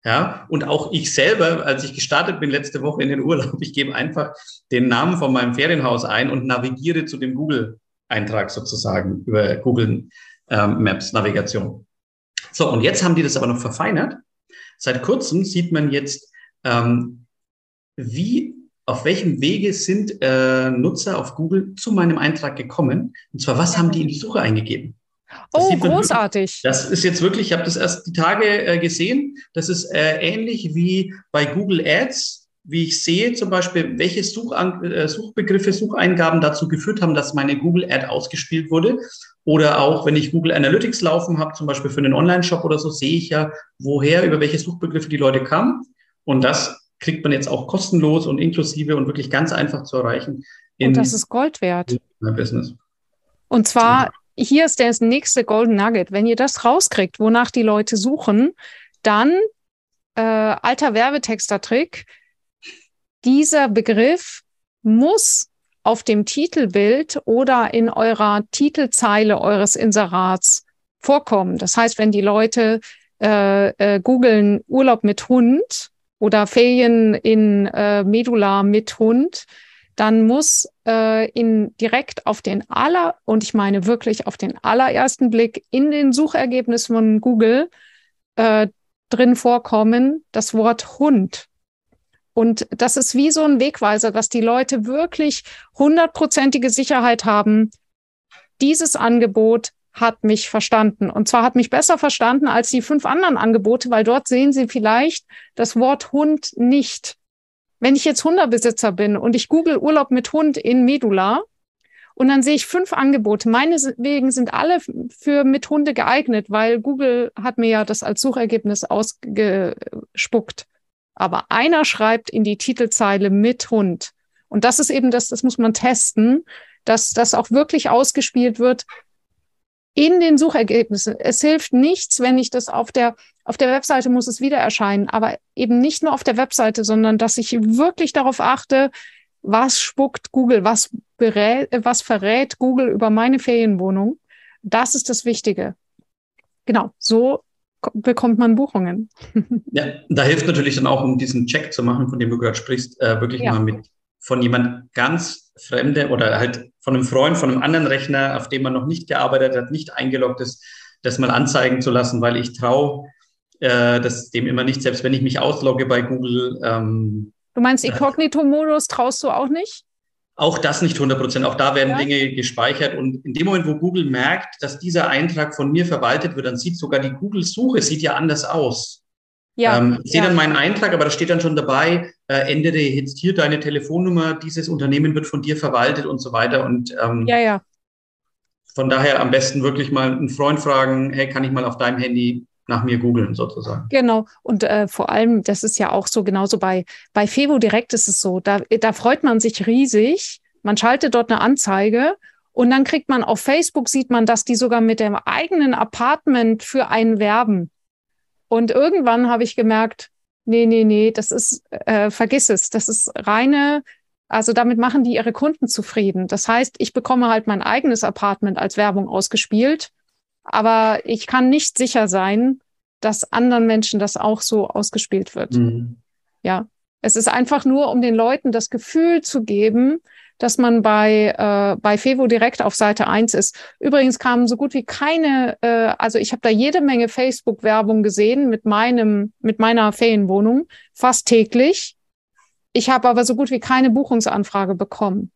ja, 0.05 0.45
und 0.47 0.63
auch 0.63 0.93
ich 0.93 1.13
selber, 1.13 1.65
als 1.65 1.83
ich 1.83 1.93
gestartet 1.93 2.39
bin 2.39 2.49
letzte 2.49 2.81
Woche 2.81 3.03
in 3.03 3.09
den 3.09 3.21
Urlaub, 3.21 3.57
ich 3.61 3.73
gebe 3.73 3.93
einfach 3.93 4.33
den 4.71 4.87
Namen 4.87 5.17
von 5.17 5.33
meinem 5.33 5.55
Ferienhaus 5.55 6.05
ein 6.05 6.29
und 6.29 6.45
navigiere 6.45 7.05
zu 7.05 7.17
dem 7.17 7.35
Google-Eintrag 7.35 8.49
sozusagen 8.49 9.23
über 9.25 9.57
Google 9.57 10.07
ähm, 10.49 10.83
Maps 10.83 11.11
Navigation. 11.11 11.85
So, 12.51 12.71
und 12.71 12.81
jetzt 12.81 13.03
haben 13.03 13.15
die 13.15 13.23
das 13.23 13.35
aber 13.35 13.47
noch 13.47 13.59
verfeinert. 13.59 14.15
Seit 14.77 15.03
kurzem 15.03 15.43
sieht 15.43 15.73
man 15.73 15.91
jetzt, 15.91 16.31
ähm, 16.63 17.25
wie 17.97 18.48
auf 18.89 19.05
welchem 19.05 19.39
Wege 19.39 19.71
sind 19.73 20.17
äh, 20.21 20.71
Nutzer 20.71 21.17
auf 21.17 21.35
Google 21.35 21.75
zu 21.75 21.91
meinem 21.91 22.17
Eintrag 22.17 22.55
gekommen? 22.55 23.13
Und 23.31 23.39
zwar, 23.39 23.57
was 23.57 23.77
haben 23.77 23.91
die 23.91 24.01
in 24.01 24.07
die 24.07 24.17
Suche 24.17 24.41
eingegeben? 24.41 24.95
Das 25.51 25.63
oh, 25.63 25.77
großartig. 25.77 26.41
Wirklich, 26.41 26.61
das 26.63 26.89
ist 26.89 27.03
jetzt 27.03 27.21
wirklich, 27.21 27.47
ich 27.47 27.53
habe 27.53 27.63
das 27.63 27.75
erst 27.75 28.07
die 28.07 28.13
Tage 28.13 28.45
äh, 28.45 28.79
gesehen. 28.79 29.35
Das 29.53 29.69
ist 29.69 29.85
äh, 29.93 30.19
ähnlich 30.21 30.73
wie 30.73 31.13
bei 31.31 31.45
Google 31.45 31.85
Ads, 31.85 32.47
wie 32.63 32.85
ich 32.85 33.03
sehe 33.03 33.33
zum 33.33 33.51
Beispiel, 33.51 33.99
welche 33.99 34.23
Suchan 34.23 34.83
äh, 34.83 35.07
Suchbegriffe, 35.07 35.71
Sucheingaben 35.71 36.41
dazu 36.41 36.67
geführt 36.67 37.03
haben, 37.03 37.13
dass 37.13 37.35
meine 37.35 37.57
Google 37.59 37.85
Ad 37.91 38.07
ausgespielt 38.07 38.71
wurde. 38.71 38.97
Oder 39.45 39.81
auch, 39.81 40.07
wenn 40.07 40.15
ich 40.15 40.31
Google 40.31 40.51
Analytics 40.51 41.01
laufen 41.01 41.37
habe, 41.37 41.53
zum 41.53 41.67
Beispiel 41.67 41.91
für 41.91 41.99
einen 41.99 42.15
Online-Shop 42.15 42.63
oder 42.65 42.79
so, 42.79 42.89
sehe 42.89 43.17
ich 43.17 43.29
ja, 43.29 43.51
woher, 43.77 44.23
über 44.23 44.39
welche 44.39 44.57
Suchbegriffe 44.57 45.09
die 45.09 45.17
Leute 45.17 45.43
kamen. 45.43 45.83
Und 46.23 46.43
das 46.43 46.88
kriegt 46.99 47.23
man 47.23 47.31
jetzt 47.31 47.47
auch 47.47 47.67
kostenlos 47.67 48.27
und 48.27 48.39
inklusive 48.39 48.95
und 48.95 49.07
wirklich 49.07 49.29
ganz 49.29 49.51
einfach 49.51 49.83
zu 49.83 49.97
erreichen. 49.97 50.45
und 50.79 50.97
das 50.97 51.13
ist 51.13 51.29
Gold 51.29 51.61
wert. 51.61 51.97
Business. 52.19 52.73
Und 53.47 53.67
zwar 53.67 54.11
hier 54.37 54.65
ist 54.65 54.79
der 54.79 54.93
nächste 55.01 55.43
Golden 55.43 55.75
Nugget. 55.75 56.11
Wenn 56.11 56.25
ihr 56.25 56.35
das 56.35 56.63
rauskriegt, 56.63 57.19
wonach 57.19 57.51
die 57.51 57.61
Leute 57.61 57.97
suchen, 57.97 58.53
dann 59.03 59.33
äh, 60.15 60.21
alter 60.21 60.93
Werbetexter-Trick. 60.93 62.05
Dieser 63.25 63.67
Begriff 63.67 64.41
muss 64.81 65.47
auf 65.83 66.03
dem 66.03 66.25
Titelbild 66.25 67.21
oder 67.25 67.73
in 67.73 67.89
eurer 67.89 68.43
Titelzeile 68.51 69.41
eures 69.41 69.75
Inserats 69.75 70.65
vorkommen. 70.99 71.57
Das 71.57 71.75
heißt, 71.75 71.97
wenn 71.97 72.11
die 72.11 72.21
Leute 72.21 72.79
äh, 73.21 73.69
äh, 73.77 73.99
googeln 73.99 74.61
Urlaub 74.67 75.03
mit 75.03 75.27
Hund 75.29 75.91
oder 76.19 76.47
Ferien 76.47 77.13
in 77.13 77.65
äh, 77.67 78.03
Medulla 78.03 78.63
mit 78.63 78.99
Hund, 78.99 79.45
dann 79.95 80.27
muss 80.27 80.67
äh, 80.87 81.29
in 81.31 81.75
direkt 81.77 82.25
auf 82.25 82.41
den 82.41 82.69
aller 82.69 83.15
und 83.25 83.43
ich 83.43 83.53
meine 83.53 83.85
wirklich 83.85 84.27
auf 84.27 84.37
den 84.37 84.57
allerersten 84.63 85.29
Blick 85.29 85.65
in 85.71 85.91
den 85.91 86.13
Suchergebnissen 86.13 86.95
von 86.95 87.21
Google 87.21 87.69
äh, 88.35 88.67
drin 89.09 89.35
vorkommen 89.35 90.23
das 90.31 90.53
Wort 90.53 90.99
Hund. 90.99 91.47
Und 92.33 92.67
das 92.69 92.95
ist 92.95 93.15
wie 93.15 93.31
so 93.31 93.43
ein 93.43 93.59
Wegweiser, 93.59 94.11
dass 94.11 94.29
die 94.29 94.39
Leute 94.39 94.85
wirklich 94.85 95.43
hundertprozentige 95.77 96.69
Sicherheit 96.69 97.25
haben, 97.25 97.71
dieses 98.61 98.95
Angebot 98.95 99.71
hat 99.99 100.23
mich 100.23 100.49
verstanden. 100.49 101.09
Und 101.09 101.27
zwar 101.27 101.43
hat 101.43 101.55
mich 101.55 101.69
besser 101.69 101.97
verstanden 101.97 102.47
als 102.47 102.69
die 102.69 102.81
fünf 102.81 103.05
anderen 103.05 103.37
Angebote, 103.37 103.89
weil 103.89 104.03
dort 104.03 104.27
sehen 104.27 104.53
Sie 104.53 104.67
vielleicht 104.67 105.25
das 105.55 105.75
Wort 105.75 106.11
Hund 106.11 106.51
nicht. 106.55 107.15
Wenn 107.79 107.95
ich 107.95 108.05
jetzt 108.05 108.23
Hundebesitzer 108.23 108.91
bin 108.91 109.15
und 109.17 109.35
ich 109.35 109.47
google 109.47 109.77
Urlaub 109.77 110.11
mit 110.11 110.33
Hund 110.33 110.57
in 110.57 110.83
Medula 110.83 111.41
und 112.15 112.27
dann 112.27 112.43
sehe 112.43 112.55
ich 112.55 112.65
fünf 112.65 112.91
Angebote. 112.91 113.47
Meinetwegen 113.49 114.31
sind 114.31 114.53
alle 114.53 114.79
für 115.09 115.45
mit 115.45 115.69
Hunde 115.69 115.93
geeignet, 115.93 116.47
weil 116.49 116.81
Google 116.81 117.31
hat 117.41 117.57
mir 117.57 117.69
ja 117.69 117.85
das 117.85 118.03
als 118.03 118.19
Suchergebnis 118.19 118.83
ausgespuckt. 118.83 120.65
Aber 121.15 121.45
einer 121.49 121.85
schreibt 121.85 122.29
in 122.29 122.43
die 122.43 122.57
Titelzeile 122.57 123.29
mit 123.29 123.71
Hund. 123.71 124.11
Und 124.49 124.65
das 124.65 124.79
ist 124.79 124.89
eben 124.89 125.11
das, 125.11 125.27
das 125.27 125.43
muss 125.43 125.57
man 125.57 125.73
testen, 125.73 126.43
dass 126.83 127.11
das 127.11 127.33
auch 127.33 127.51
wirklich 127.51 127.89
ausgespielt 127.89 128.59
wird 128.59 128.85
in 129.93 130.19
den 130.19 130.37
Suchergebnissen. 130.37 131.15
Es 131.19 131.41
hilft 131.41 131.73
nichts, 131.73 132.19
wenn 132.19 132.37
ich 132.37 132.49
das 132.49 132.69
auf 132.69 132.91
der, 132.91 133.15
auf 133.43 133.57
der 133.57 133.71
Webseite 133.71 134.09
muss 134.09 134.27
es 134.27 134.39
wieder 134.39 134.57
erscheinen, 134.57 135.09
aber 135.09 135.37
eben 135.55 135.79
nicht 135.79 136.03
nur 136.03 136.13
auf 136.13 136.23
der 136.23 136.37
Webseite, 136.37 136.83
sondern 136.83 137.17
dass 137.17 137.37
ich 137.37 137.51
wirklich 137.51 138.13
darauf 138.13 138.39
achte, 138.39 138.91
was 139.41 139.79
spuckt 139.79 140.31
Google, 140.31 140.63
was, 140.63 140.89
berät, 141.17 141.69
was 141.83 142.01
verrät 142.01 142.59
Google 142.59 142.89
über 142.89 143.09
meine 143.09 143.39
Ferienwohnung. 143.39 144.19
Das 144.61 144.95
ist 144.95 145.09
das 145.09 145.25
Wichtige. 145.25 145.75
Genau, 146.65 146.91
so 146.97 147.43
bekommt 147.93 148.37
man 148.37 148.55
Buchungen. 148.55 149.09
Ja, 149.71 149.85
da 150.09 150.23
hilft 150.23 150.47
natürlich 150.47 150.75
dann 150.75 150.87
auch, 150.87 151.03
um 151.03 151.17
diesen 151.17 151.45
Check 151.45 151.73
zu 151.73 151.83
machen, 151.83 152.09
von 152.09 152.19
dem 152.19 152.29
du 152.29 152.37
gerade 152.37 152.55
sprichst, 152.55 152.99
äh, 153.01 153.21
wirklich 153.21 153.41
ja. 153.41 153.53
mal 153.53 153.59
mit 153.59 153.87
von 154.19 154.41
jemand 154.41 154.91
ganz 154.93 155.48
Fremde 155.67 156.09
oder 156.09 156.39
halt 156.39 156.71
von 156.79 156.95
einem 156.95 157.05
Freund, 157.05 157.37
von 157.37 157.51
einem 157.51 157.61
anderen 157.61 157.87
Rechner, 157.87 158.37
auf 158.37 158.49
dem 158.49 158.63
man 158.63 158.73
noch 158.73 158.85
nicht 158.85 159.07
gearbeitet 159.07 159.55
hat, 159.55 159.71
nicht 159.71 159.93
eingeloggt 159.93 160.41
ist, 160.41 160.63
das 161.01 161.19
mal 161.19 161.31
anzeigen 161.31 161.81
zu 161.81 161.91
lassen, 161.91 162.21
weil 162.21 162.37
ich 162.37 162.57
traue 162.57 163.07
äh, 163.59 163.99
das 163.99 164.29
dem 164.31 164.47
immer 164.47 164.63
nicht, 164.63 164.81
selbst 164.81 165.03
wenn 165.03 165.13
ich 165.13 165.21
mich 165.21 165.39
auslogge 165.39 165.85
bei 165.85 166.01
Google, 166.01 166.59
ähm, 166.63 167.33
Du 167.59 167.61
meinst 167.61 167.83
Inkognito-Modus 167.83 168.87
traust 168.87 169.21
du 169.23 169.29
auch 169.29 169.49
nicht? 169.49 169.83
Auch 170.37 170.59
das 170.59 170.81
nicht 170.81 170.95
100 170.95 171.19
Prozent. 171.19 171.45
Auch 171.45 171.55
da 171.55 171.75
werden 171.75 171.89
ja. 171.89 171.97
Dinge 171.97 172.33
gespeichert. 172.33 172.97
Und 172.97 173.25
in 173.25 173.33
dem 173.33 173.45
Moment, 173.45 173.67
wo 173.67 173.75
Google 173.75 174.05
merkt, 174.05 174.63
dass 174.63 174.79
dieser 174.79 175.09
Eintrag 175.09 175.53
von 175.53 175.69
mir 175.69 175.85
verwaltet 175.85 176.37
wird, 176.37 176.45
dann 176.45 176.55
sieht 176.55 176.77
sogar 176.77 177.01
die 177.01 177.11
Google-Suche 177.11 177.81
sieht 177.81 178.01
ja 178.01 178.13
anders 178.13 178.45
aus. 178.45 179.03
Ja, 179.55 179.77
ähm, 179.77 179.99
ich 180.05 180.11
sehe 180.13 180.21
ja. 180.21 180.27
dann 180.27 180.37
meinen 180.37 180.55
Eintrag, 180.55 180.93
aber 180.93 181.03
da 181.03 181.11
steht 181.11 181.29
dann 181.29 181.41
schon 181.41 181.57
dabei, 181.57 182.13
äh, 182.29 182.51
ändere 182.51 182.77
jetzt 182.77 183.17
hier 183.17 183.33
deine 183.33 183.59
Telefonnummer, 183.59 184.35
dieses 184.35 184.69
Unternehmen 184.69 185.15
wird 185.15 185.25
von 185.25 185.41
dir 185.41 185.57
verwaltet 185.57 186.05
und 186.05 186.19
so 186.19 186.31
weiter. 186.31 186.63
Und 186.63 186.95
ähm, 187.01 187.25
ja, 187.27 187.39
ja. 187.39 187.61
von 188.75 188.87
daher 188.87 189.19
am 189.19 189.31
besten 189.31 189.63
wirklich 189.63 189.91
mal 189.91 190.11
einen 190.11 190.29
Freund 190.29 190.59
fragen, 190.59 191.11
hey, 191.11 191.27
kann 191.27 191.43
ich 191.43 191.51
mal 191.51 191.65
auf 191.65 191.77
deinem 191.77 191.97
Handy 191.97 192.45
nach 192.67 192.83
mir 192.83 192.99
googeln 192.99 193.33
sozusagen. 193.33 193.87
Genau. 193.89 194.27
Und 194.43 194.63
äh, 194.63 194.87
vor 194.87 195.09
allem, 195.09 195.41
das 195.41 195.63
ist 195.63 195.79
ja 195.79 195.91
auch 195.91 196.05
so 196.05 196.23
genauso 196.23 196.59
bei, 196.59 196.85
bei 197.13 197.25
Fevo 197.25 197.57
Direkt 197.57 197.93
ist 197.93 198.07
es 198.07 198.21
so, 198.21 198.39
da, 198.39 198.59
da 198.79 198.93
freut 198.93 199.23
man 199.23 199.39
sich 199.39 199.65
riesig. 199.65 200.39
Man 200.61 200.77
schaltet 200.77 201.15
dort 201.15 201.31
eine 201.31 201.41
Anzeige 201.41 202.15
und 202.51 202.69
dann 202.69 202.83
kriegt 202.83 203.09
man 203.09 203.23
auf 203.23 203.39
Facebook, 203.39 203.89
sieht 203.89 204.11
man, 204.11 204.27
dass 204.27 204.45
die 204.45 204.55
sogar 204.55 204.81
mit 204.81 204.99
dem 204.99 205.15
eigenen 205.15 205.73
Apartment 205.73 206.61
für 206.61 206.89
einen 206.89 207.17
werben. 207.17 207.71
Und 208.49 208.69
irgendwann 208.69 209.29
habe 209.29 209.43
ich 209.43 209.55
gemerkt, 209.55 210.11
nee, 210.49 210.65
nee, 210.65 210.83
nee, 210.83 211.11
das 211.11 211.31
ist, 211.31 211.63
äh, 211.71 212.11
vergiss 212.11 212.49
es, 212.49 212.69
das 212.69 212.89
ist 212.89 213.11
reine, 213.15 213.83
also 214.27 214.53
damit 214.53 214.77
machen 214.77 215.03
die 215.03 215.13
ihre 215.13 215.31
Kunden 215.31 215.67
zufrieden. 215.67 216.27
Das 216.27 216.47
heißt, 216.47 216.75
ich 216.79 216.93
bekomme 216.93 217.29
halt 217.29 217.47
mein 217.47 217.61
eigenes 217.61 218.03
Apartment 218.03 218.57
als 218.57 218.75
Werbung 218.77 219.07
ausgespielt 219.07 219.91
aber 220.51 221.01
ich 221.05 221.27
kann 221.27 221.49
nicht 221.49 221.77
sicher 221.77 222.07
sein, 222.07 222.59
dass 223.01 223.31
anderen 223.31 223.67
Menschen 223.67 223.99
das 223.99 224.17
auch 224.17 224.41
so 224.41 224.67
ausgespielt 224.67 225.35
wird. 225.35 225.53
Mhm. 225.53 225.97
Ja, 226.41 226.67
es 227.01 227.15
ist 227.15 227.27
einfach 227.27 227.65
nur, 227.65 227.89
um 227.91 228.01
den 228.01 228.15
Leuten 228.15 228.51
das 228.51 228.69
Gefühl 228.69 229.21
zu 229.21 229.43
geben, 229.43 230.01
dass 230.39 230.57
man 230.57 230.81
bei, 230.81 231.35
äh, 231.37 231.79
bei 231.79 231.97
Fevo 231.97 232.25
direkt 232.25 232.61
auf 232.63 232.73
Seite 232.73 233.07
eins 233.07 233.33
ist. 233.33 233.55
Übrigens 233.79 234.17
kamen 234.17 234.47
so 234.47 234.57
gut 234.57 234.73
wie 234.73 234.83
keine, 234.83 235.57
äh, 235.61 235.93
also 235.97 236.17
ich 236.17 236.31
habe 236.31 236.41
da 236.41 236.49
jede 236.49 236.81
Menge 236.81 237.09
Facebook-Werbung 237.09 238.01
gesehen 238.01 238.49
mit 238.49 238.65
meinem, 238.65 239.33
mit 239.39 239.59
meiner 239.59 239.91
Ferienwohnung, 239.91 240.67
fast 240.93 241.27
täglich. 241.27 241.95
Ich 242.73 242.89
habe 242.89 243.07
aber 243.09 243.25
so 243.25 243.35
gut 243.35 243.51
wie 243.51 243.59
keine 243.59 243.89
Buchungsanfrage 243.89 244.75
bekommen. 244.75 245.31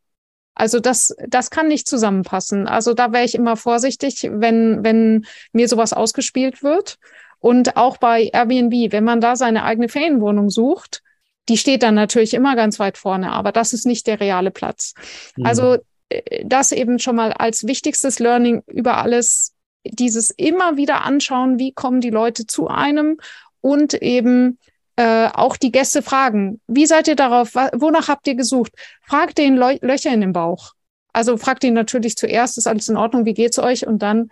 Also 0.55 0.79
das, 0.79 1.15
das 1.27 1.49
kann 1.49 1.67
nicht 1.67 1.87
zusammenpassen. 1.87 2.67
Also 2.67 2.93
da 2.93 3.11
wäre 3.11 3.25
ich 3.25 3.35
immer 3.35 3.57
vorsichtig, 3.57 4.29
wenn, 4.31 4.83
wenn 4.83 5.25
mir 5.51 5.67
sowas 5.67 5.93
ausgespielt 5.93 6.63
wird. 6.63 6.97
Und 7.39 7.75
auch 7.75 7.97
bei 7.97 8.29
Airbnb, 8.31 8.93
wenn 8.93 9.03
man 9.03 9.19
da 9.19 9.35
seine 9.35 9.63
eigene 9.63 9.89
Ferienwohnung 9.89 10.49
sucht, 10.49 11.02
die 11.49 11.57
steht 11.57 11.83
dann 11.83 11.95
natürlich 11.95 12.33
immer 12.33 12.55
ganz 12.55 12.79
weit 12.79 12.97
vorne, 12.97 13.31
aber 13.31 13.51
das 13.51 13.73
ist 13.73 13.85
nicht 13.85 14.07
der 14.07 14.19
reale 14.19 14.51
Platz. 14.51 14.93
Mhm. 15.35 15.45
Also 15.45 15.77
äh, 16.09 16.43
das 16.45 16.71
eben 16.71 16.99
schon 16.99 17.15
mal 17.15 17.33
als 17.33 17.67
wichtigstes 17.67 18.19
Learning 18.19 18.63
über 18.67 18.97
alles, 18.97 19.53
dieses 19.83 20.29
immer 20.29 20.77
wieder 20.77 21.03
anschauen, 21.03 21.59
wie 21.59 21.73
kommen 21.73 22.01
die 22.01 22.09
Leute 22.09 22.47
zu 22.47 22.67
einem 22.67 23.17
und 23.61 23.93
eben 23.93 24.57
äh, 24.95 25.27
auch 25.33 25.57
die 25.57 25.71
Gäste 25.71 26.01
fragen, 26.01 26.61
wie 26.67 26.85
seid 26.85 27.07
ihr 27.07 27.15
darauf, 27.15 27.55
wonach 27.55 28.07
habt 28.07 28.27
ihr 28.27 28.35
gesucht? 28.35 28.73
Fragt 29.01 29.37
den 29.37 29.57
Lö 29.57 29.77
Löcher 29.81 30.13
in 30.13 30.21
den 30.21 30.33
Bauch. 30.33 30.73
Also 31.13 31.37
fragt 31.37 31.63
ihn 31.63 31.73
natürlich 31.73 32.15
zuerst, 32.15 32.57
ist 32.57 32.67
alles 32.67 32.89
in 32.89 32.97
Ordnung, 32.97 33.25
wie 33.25 33.33
geht's 33.33 33.59
euch? 33.59 33.85
Und 33.85 34.01
dann, 34.01 34.29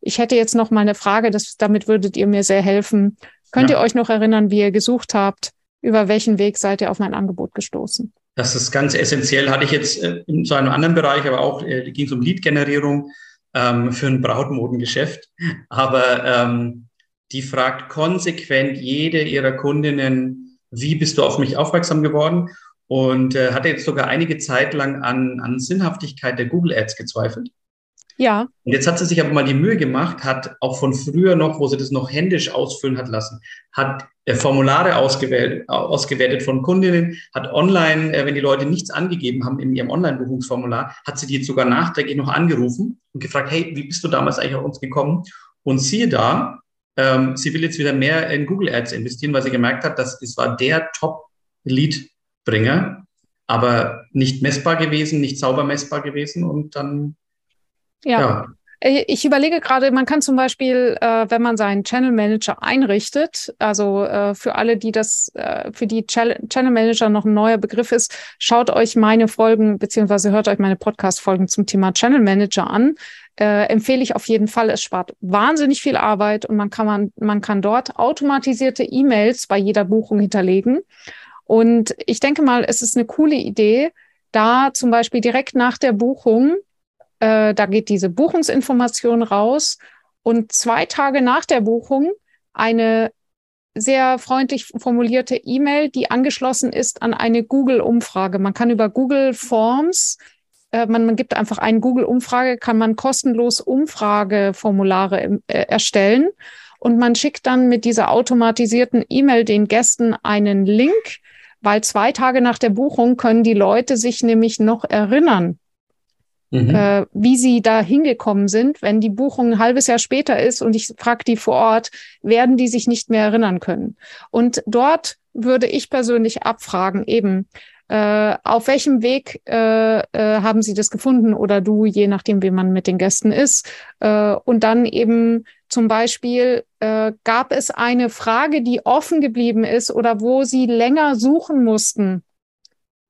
ich 0.00 0.18
hätte 0.18 0.36
jetzt 0.36 0.54
noch 0.54 0.70
mal 0.70 0.80
eine 0.80 0.94
Frage, 0.94 1.30
das, 1.30 1.56
damit 1.56 1.88
würdet 1.88 2.16
ihr 2.16 2.26
mir 2.26 2.44
sehr 2.44 2.62
helfen. 2.62 3.16
Könnt 3.52 3.70
ja. 3.70 3.76
ihr 3.78 3.82
euch 3.82 3.94
noch 3.94 4.08
erinnern, 4.08 4.50
wie 4.50 4.60
ihr 4.60 4.70
gesucht 4.70 5.14
habt? 5.14 5.50
Über 5.82 6.08
welchen 6.08 6.38
Weg 6.38 6.58
seid 6.58 6.80
ihr 6.80 6.90
auf 6.90 6.98
mein 6.98 7.14
Angebot 7.14 7.54
gestoßen? 7.54 8.12
Das 8.34 8.54
ist 8.54 8.70
ganz 8.70 8.94
essentiell. 8.94 9.50
Hatte 9.50 9.64
ich 9.64 9.70
jetzt 9.70 10.02
äh, 10.02 10.22
in 10.26 10.44
so 10.44 10.54
einem 10.54 10.70
anderen 10.70 10.94
Bereich, 10.94 11.26
aber 11.26 11.40
auch 11.40 11.62
äh, 11.62 11.90
ging 11.90 12.06
es 12.06 12.12
um 12.12 12.20
Lead-Generierung 12.20 13.10
ähm, 13.54 13.92
für 13.92 14.06
ein 14.06 14.20
Brautmodengeschäft. 14.20 15.28
Aber 15.68 16.24
ähm, 16.24 16.86
die 17.32 17.42
fragt 17.42 17.88
konsequent 17.88 18.78
jede 18.78 19.22
ihrer 19.22 19.52
Kundinnen, 19.52 20.58
wie 20.70 20.94
bist 20.94 21.18
du 21.18 21.24
auf 21.24 21.38
mich 21.38 21.56
aufmerksam 21.56 22.02
geworden? 22.02 22.50
Und 22.86 23.36
äh, 23.36 23.52
hatte 23.52 23.68
jetzt 23.68 23.84
sogar 23.84 24.08
einige 24.08 24.38
Zeit 24.38 24.74
lang 24.74 25.02
an, 25.02 25.40
an 25.40 25.60
Sinnhaftigkeit 25.60 26.38
der 26.38 26.46
Google 26.46 26.76
Ads 26.76 26.96
gezweifelt. 26.96 27.50
Ja. 28.20 28.48
Und 28.64 28.72
jetzt 28.74 28.86
hat 28.86 28.98
sie 28.98 29.06
sich 29.06 29.18
aber 29.18 29.32
mal 29.32 29.46
die 29.46 29.54
Mühe 29.54 29.78
gemacht, 29.78 30.24
hat 30.24 30.54
auch 30.60 30.78
von 30.78 30.92
früher 30.92 31.36
noch, 31.36 31.58
wo 31.58 31.68
sie 31.68 31.78
das 31.78 31.90
noch 31.90 32.12
händisch 32.12 32.50
ausfüllen 32.50 32.98
hat 32.98 33.08
lassen, 33.08 33.40
hat 33.72 34.06
äh, 34.26 34.34
Formulare 34.34 34.96
ausgewählt, 34.96 35.66
ausgewertet 35.70 36.42
von 36.42 36.60
Kundinnen, 36.60 37.18
hat 37.34 37.50
online, 37.50 38.14
äh, 38.14 38.26
wenn 38.26 38.34
die 38.34 38.42
Leute 38.42 38.66
nichts 38.66 38.90
angegeben 38.90 39.46
haben 39.46 39.58
in 39.58 39.74
ihrem 39.74 39.88
Online-Buchungsformular, 39.88 40.94
hat 41.06 41.18
sie 41.18 41.26
die 41.26 41.36
jetzt 41.36 41.46
sogar 41.46 41.64
nachträglich 41.64 42.14
noch 42.14 42.28
angerufen 42.28 43.00
und 43.14 43.22
gefragt, 43.22 43.50
hey, 43.50 43.72
wie 43.74 43.84
bist 43.84 44.04
du 44.04 44.08
damals 44.08 44.38
eigentlich 44.38 44.56
auf 44.56 44.66
uns 44.66 44.80
gekommen? 44.80 45.22
Und 45.62 45.78
siehe 45.78 46.06
da, 46.06 46.60
ähm, 46.98 47.38
sie 47.38 47.54
will 47.54 47.62
jetzt 47.62 47.78
wieder 47.78 47.94
mehr 47.94 48.28
in 48.28 48.44
Google 48.44 48.74
Ads 48.74 48.92
investieren, 48.92 49.32
weil 49.32 49.42
sie 49.42 49.50
gemerkt 49.50 49.82
hat, 49.82 49.98
dass 49.98 50.20
es 50.20 50.36
war 50.36 50.58
der 50.58 50.90
Top-Lead-Bringer, 50.92 53.02
aber 53.46 54.04
nicht 54.12 54.42
messbar 54.42 54.76
gewesen, 54.76 55.22
nicht 55.22 55.38
sauber 55.38 55.64
messbar 55.64 56.02
gewesen 56.02 56.44
und 56.44 56.76
dann 56.76 57.16
ja. 58.04 58.20
ja. 58.20 58.46
Äh, 58.80 59.04
ich 59.06 59.24
überlege 59.24 59.60
gerade, 59.60 59.90
man 59.90 60.06
kann 60.06 60.22
zum 60.22 60.36
Beispiel, 60.36 60.96
äh, 61.00 61.26
wenn 61.28 61.42
man 61.42 61.56
seinen 61.56 61.84
Channel 61.84 62.12
Manager 62.12 62.62
einrichtet, 62.62 63.54
also 63.58 64.04
äh, 64.04 64.34
für 64.34 64.54
alle, 64.56 64.76
die 64.76 64.92
das, 64.92 65.30
äh, 65.34 65.70
für 65.72 65.86
die 65.86 66.06
Channel 66.06 66.70
Manager 66.70 67.08
noch 67.08 67.24
ein 67.24 67.34
neuer 67.34 67.58
Begriff 67.58 67.92
ist, 67.92 68.16
schaut 68.38 68.70
euch 68.70 68.96
meine 68.96 69.28
Folgen 69.28 69.78
beziehungsweise 69.78 70.30
hört 70.30 70.48
euch 70.48 70.58
meine 70.58 70.76
Podcast-Folgen 70.76 71.48
zum 71.48 71.66
Thema 71.66 71.92
Channel 71.92 72.20
Manager 72.20 72.68
an. 72.68 72.94
Äh, 73.36 73.66
empfehle 73.68 74.02
ich 74.02 74.16
auf 74.16 74.26
jeden 74.26 74.48
Fall. 74.48 74.70
Es 74.70 74.82
spart 74.82 75.14
wahnsinnig 75.20 75.80
viel 75.80 75.96
Arbeit 75.96 76.44
und 76.46 76.56
man 76.56 76.68
kann 76.68 76.86
man, 76.86 77.12
man 77.18 77.40
kann 77.40 77.62
dort 77.62 77.96
automatisierte 77.96 78.82
E-Mails 78.82 79.46
bei 79.46 79.56
jeder 79.56 79.84
Buchung 79.84 80.20
hinterlegen. 80.20 80.80
Und 81.44 81.94
ich 82.06 82.20
denke 82.20 82.42
mal, 82.42 82.64
es 82.66 82.82
ist 82.82 82.96
eine 82.96 83.06
coole 83.06 83.34
Idee, 83.34 83.92
da 84.30 84.70
zum 84.72 84.90
Beispiel 84.90 85.20
direkt 85.20 85.54
nach 85.54 85.78
der 85.78 85.92
Buchung 85.92 86.56
äh, 87.20 87.54
da 87.54 87.66
geht 87.66 87.88
diese 87.88 88.08
Buchungsinformation 88.08 89.22
raus 89.22 89.78
und 90.22 90.52
zwei 90.52 90.86
Tage 90.86 91.22
nach 91.22 91.44
der 91.44 91.60
Buchung 91.60 92.10
eine 92.52 93.12
sehr 93.74 94.18
freundlich 94.18 94.66
formulierte 94.66 95.36
E-Mail, 95.36 95.90
die 95.90 96.10
angeschlossen 96.10 96.72
ist 96.72 97.02
an 97.02 97.14
eine 97.14 97.44
Google-Umfrage. 97.44 98.38
Man 98.38 98.52
kann 98.52 98.70
über 98.70 98.88
Google 98.88 99.32
Forms, 99.32 100.18
äh, 100.72 100.86
man, 100.86 101.06
man, 101.06 101.14
gibt 101.14 101.36
einfach 101.36 101.58
eine 101.58 101.80
Google-Umfrage, 101.80 102.58
kann 102.58 102.78
man 102.78 102.96
kostenlos 102.96 103.60
Umfrageformulare 103.60 105.40
äh, 105.46 105.66
erstellen 105.66 106.30
und 106.80 106.98
man 106.98 107.14
schickt 107.14 107.46
dann 107.46 107.68
mit 107.68 107.84
dieser 107.84 108.10
automatisierten 108.10 109.04
E-Mail 109.08 109.44
den 109.44 109.68
Gästen 109.68 110.14
einen 110.22 110.66
Link, 110.66 111.18
weil 111.60 111.82
zwei 111.84 112.10
Tage 112.10 112.40
nach 112.40 112.58
der 112.58 112.70
Buchung 112.70 113.16
können 113.16 113.44
die 113.44 113.54
Leute 113.54 113.96
sich 113.96 114.22
nämlich 114.22 114.58
noch 114.58 114.84
erinnern 114.84 115.59
Mhm. 116.50 116.74
Äh, 116.74 117.06
wie 117.12 117.36
sie 117.36 117.62
da 117.62 117.80
hingekommen 117.80 118.48
sind. 118.48 118.82
Wenn 118.82 119.00
die 119.00 119.10
Buchung 119.10 119.52
ein 119.52 119.58
halbes 119.58 119.86
Jahr 119.86 120.00
später 120.00 120.40
ist 120.42 120.62
und 120.62 120.74
ich 120.74 120.92
frage 120.98 121.24
die 121.24 121.36
vor 121.36 121.54
Ort, 121.54 121.90
werden 122.22 122.56
die 122.56 122.68
sich 122.68 122.88
nicht 122.88 123.08
mehr 123.08 123.22
erinnern 123.22 123.60
können. 123.60 123.96
Und 124.30 124.62
dort 124.66 125.16
würde 125.32 125.66
ich 125.66 125.90
persönlich 125.90 126.42
abfragen, 126.42 127.04
eben, 127.06 127.48
äh, 127.86 128.36
auf 128.42 128.66
welchem 128.66 129.02
Weg 129.02 129.42
äh, 129.46 129.98
äh, 129.98 130.04
haben 130.12 130.62
Sie 130.62 130.74
das 130.74 130.90
gefunden 130.90 131.34
oder 131.34 131.60
du, 131.60 131.86
je 131.86 132.08
nachdem, 132.08 132.42
wie 132.42 132.50
man 132.50 132.72
mit 132.72 132.86
den 132.86 132.98
Gästen 132.98 133.32
ist. 133.32 133.68
Äh, 134.00 134.34
und 134.44 134.64
dann 134.64 134.86
eben 134.86 135.44
zum 135.68 135.86
Beispiel, 135.86 136.64
äh, 136.80 137.12
gab 137.24 137.52
es 137.52 137.70
eine 137.70 138.08
Frage, 138.08 138.62
die 138.62 138.84
offen 138.84 139.20
geblieben 139.20 139.64
ist 139.64 139.90
oder 139.92 140.20
wo 140.20 140.42
Sie 140.42 140.66
länger 140.66 141.14
suchen 141.14 141.64
mussten 141.64 142.22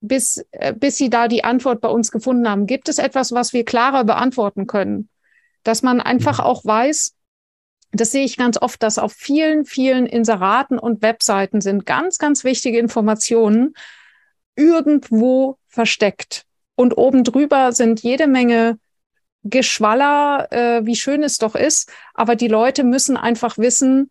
bis, 0.00 0.44
äh, 0.52 0.72
bis 0.72 0.96
Sie 0.96 1.10
da 1.10 1.28
die 1.28 1.44
Antwort 1.44 1.80
bei 1.80 1.88
uns 1.88 2.10
gefunden 2.10 2.48
haben. 2.48 2.66
Gibt 2.66 2.88
es 2.88 2.98
etwas, 2.98 3.32
was 3.32 3.52
wir 3.52 3.64
klarer 3.64 4.04
beantworten 4.04 4.66
können? 4.66 5.08
Dass 5.62 5.82
man 5.82 6.00
einfach 6.00 6.38
mhm. 6.38 6.44
auch 6.44 6.64
weiß, 6.64 7.14
das 7.92 8.12
sehe 8.12 8.24
ich 8.24 8.36
ganz 8.36 8.60
oft, 8.60 8.82
dass 8.82 8.98
auf 8.98 9.12
vielen, 9.12 9.64
vielen 9.64 10.06
Inseraten 10.06 10.78
und 10.78 11.02
Webseiten 11.02 11.60
sind 11.60 11.86
ganz, 11.86 12.18
ganz 12.18 12.44
wichtige 12.44 12.78
Informationen 12.78 13.74
irgendwo 14.54 15.58
versteckt. 15.66 16.44
Und 16.76 16.96
oben 16.96 17.24
drüber 17.24 17.72
sind 17.72 18.00
jede 18.02 18.26
Menge 18.26 18.78
Geschwaller, 19.42 20.48
äh, 20.52 20.84
wie 20.84 20.96
schön 20.96 21.22
es 21.22 21.38
doch 21.38 21.54
ist. 21.54 21.90
Aber 22.14 22.36
die 22.36 22.48
Leute 22.48 22.84
müssen 22.84 23.16
einfach 23.16 23.58
wissen, 23.58 24.10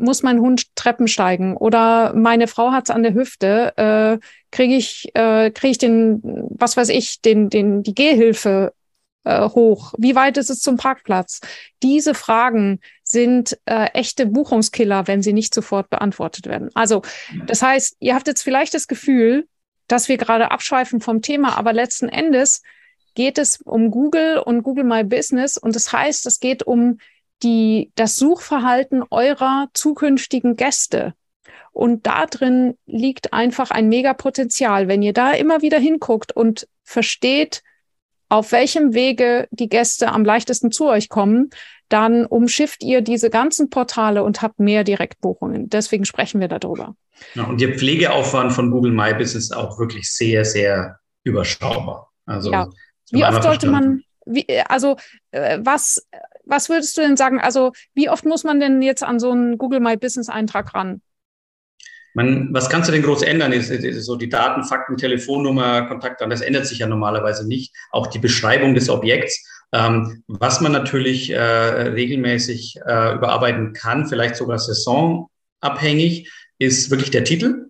muss 0.00 0.22
mein 0.22 0.40
Hund 0.40 0.74
Treppen 0.74 1.08
steigen 1.08 1.56
oder 1.56 2.14
meine 2.14 2.48
Frau 2.48 2.72
hat's 2.72 2.90
an 2.90 3.02
der 3.02 3.14
Hüfte, 3.14 3.72
äh, 3.76 4.18
kriege 4.50 4.74
ich, 4.74 5.10
äh, 5.14 5.50
krieg 5.50 5.72
ich 5.72 5.78
den, 5.78 6.20
was 6.50 6.76
weiß 6.76 6.88
ich, 6.88 7.20
den, 7.20 7.50
den, 7.50 7.82
die 7.82 7.94
Gehhilfe 7.94 8.72
äh, 9.24 9.48
hoch? 9.48 9.94
Wie 9.98 10.14
weit 10.14 10.36
ist 10.36 10.50
es 10.50 10.60
zum 10.60 10.76
Parkplatz? 10.76 11.40
Diese 11.82 12.14
Fragen 12.14 12.80
sind 13.02 13.58
äh, 13.66 13.86
echte 13.92 14.26
Buchungskiller, 14.26 15.06
wenn 15.06 15.22
sie 15.22 15.32
nicht 15.32 15.54
sofort 15.54 15.90
beantwortet 15.90 16.46
werden. 16.46 16.70
Also, 16.74 17.02
das 17.46 17.62
heißt, 17.62 17.96
ihr 18.00 18.14
habt 18.14 18.26
jetzt 18.26 18.42
vielleicht 18.42 18.74
das 18.74 18.88
Gefühl, 18.88 19.46
dass 19.88 20.08
wir 20.08 20.16
gerade 20.16 20.50
abschweifen 20.50 21.00
vom 21.00 21.20
Thema, 21.20 21.58
aber 21.58 21.72
letzten 21.72 22.08
Endes 22.08 22.62
geht 23.14 23.38
es 23.38 23.60
um 23.60 23.90
Google 23.90 24.38
und 24.38 24.62
Google 24.62 24.84
My 24.84 25.04
Business 25.04 25.56
und 25.58 25.74
das 25.74 25.92
heißt, 25.92 26.26
es 26.26 26.38
geht 26.38 26.62
um 26.62 26.98
die, 27.42 27.90
das 27.94 28.16
Suchverhalten 28.16 29.02
eurer 29.10 29.68
zukünftigen 29.74 30.56
Gäste. 30.56 31.14
Und 31.72 32.06
da 32.06 32.26
drin 32.26 32.76
liegt 32.86 33.32
einfach 33.32 33.70
ein 33.70 33.88
Megapotenzial. 33.88 34.88
Wenn 34.88 35.02
ihr 35.02 35.12
da 35.12 35.32
immer 35.32 35.62
wieder 35.62 35.78
hinguckt 35.78 36.34
und 36.34 36.68
versteht, 36.82 37.62
auf 38.28 38.52
welchem 38.52 38.94
Wege 38.94 39.48
die 39.50 39.68
Gäste 39.68 40.12
am 40.12 40.24
leichtesten 40.24 40.70
zu 40.70 40.88
euch 40.88 41.08
kommen, 41.08 41.50
dann 41.88 42.24
umschifft 42.24 42.82
ihr 42.82 43.00
diese 43.02 43.30
ganzen 43.30 43.70
Portale 43.70 44.22
und 44.22 44.42
habt 44.42 44.60
mehr 44.60 44.84
Direktbuchungen. 44.84 45.68
Deswegen 45.68 46.04
sprechen 46.04 46.40
wir 46.40 46.48
darüber. 46.48 46.94
Ja, 47.34 47.44
und 47.44 47.60
der 47.60 47.76
Pflegeaufwand 47.76 48.52
von 48.52 48.70
Google 48.70 48.92
My 48.92 49.12
Business 49.12 49.44
ist 49.44 49.56
auch 49.56 49.78
wirklich 49.78 50.12
sehr, 50.12 50.44
sehr 50.44 50.98
überschaubar. 51.24 52.10
Also 52.26 52.52
ja. 52.52 52.68
wie 53.10 53.24
oft 53.24 53.42
sollte 53.42 53.68
man, 53.68 54.02
wie, 54.24 54.46
also 54.68 54.96
äh, 55.32 55.58
was 55.62 56.06
was 56.50 56.68
würdest 56.68 56.96
du 56.96 57.02
denn 57.02 57.16
sagen? 57.16 57.40
Also, 57.40 57.72
wie 57.94 58.10
oft 58.10 58.24
muss 58.24 58.44
man 58.44 58.60
denn 58.60 58.82
jetzt 58.82 59.02
an 59.02 59.18
so 59.18 59.30
einen 59.30 59.56
Google 59.56 59.80
My 59.80 59.96
Business 59.96 60.28
Eintrag 60.28 60.74
ran? 60.74 61.00
Man, 62.14 62.52
was 62.52 62.68
kannst 62.68 62.88
du 62.88 62.92
denn 62.92 63.02
groß 63.02 63.22
ändern? 63.22 63.52
Ist, 63.52 63.70
ist, 63.70 63.84
ist 63.84 64.04
so 64.04 64.16
die 64.16 64.28
Daten, 64.28 64.64
Fakten, 64.64 64.96
Telefonnummer, 64.96 65.86
Kontakt, 65.86 66.20
das 66.20 66.40
ändert 66.40 66.66
sich 66.66 66.80
ja 66.80 66.88
normalerweise 66.88 67.46
nicht. 67.46 67.72
Auch 67.92 68.08
die 68.08 68.18
Beschreibung 68.18 68.74
des 68.74 68.90
Objekts. 68.90 69.46
Ähm, 69.72 70.24
was 70.26 70.60
man 70.60 70.72
natürlich 70.72 71.30
äh, 71.30 71.38
regelmäßig 71.40 72.80
äh, 72.84 73.14
überarbeiten 73.14 73.72
kann, 73.72 74.08
vielleicht 74.08 74.34
sogar 74.34 74.58
saisonabhängig, 74.58 76.28
ist 76.58 76.90
wirklich 76.90 77.12
der 77.12 77.22
Titel. 77.22 77.66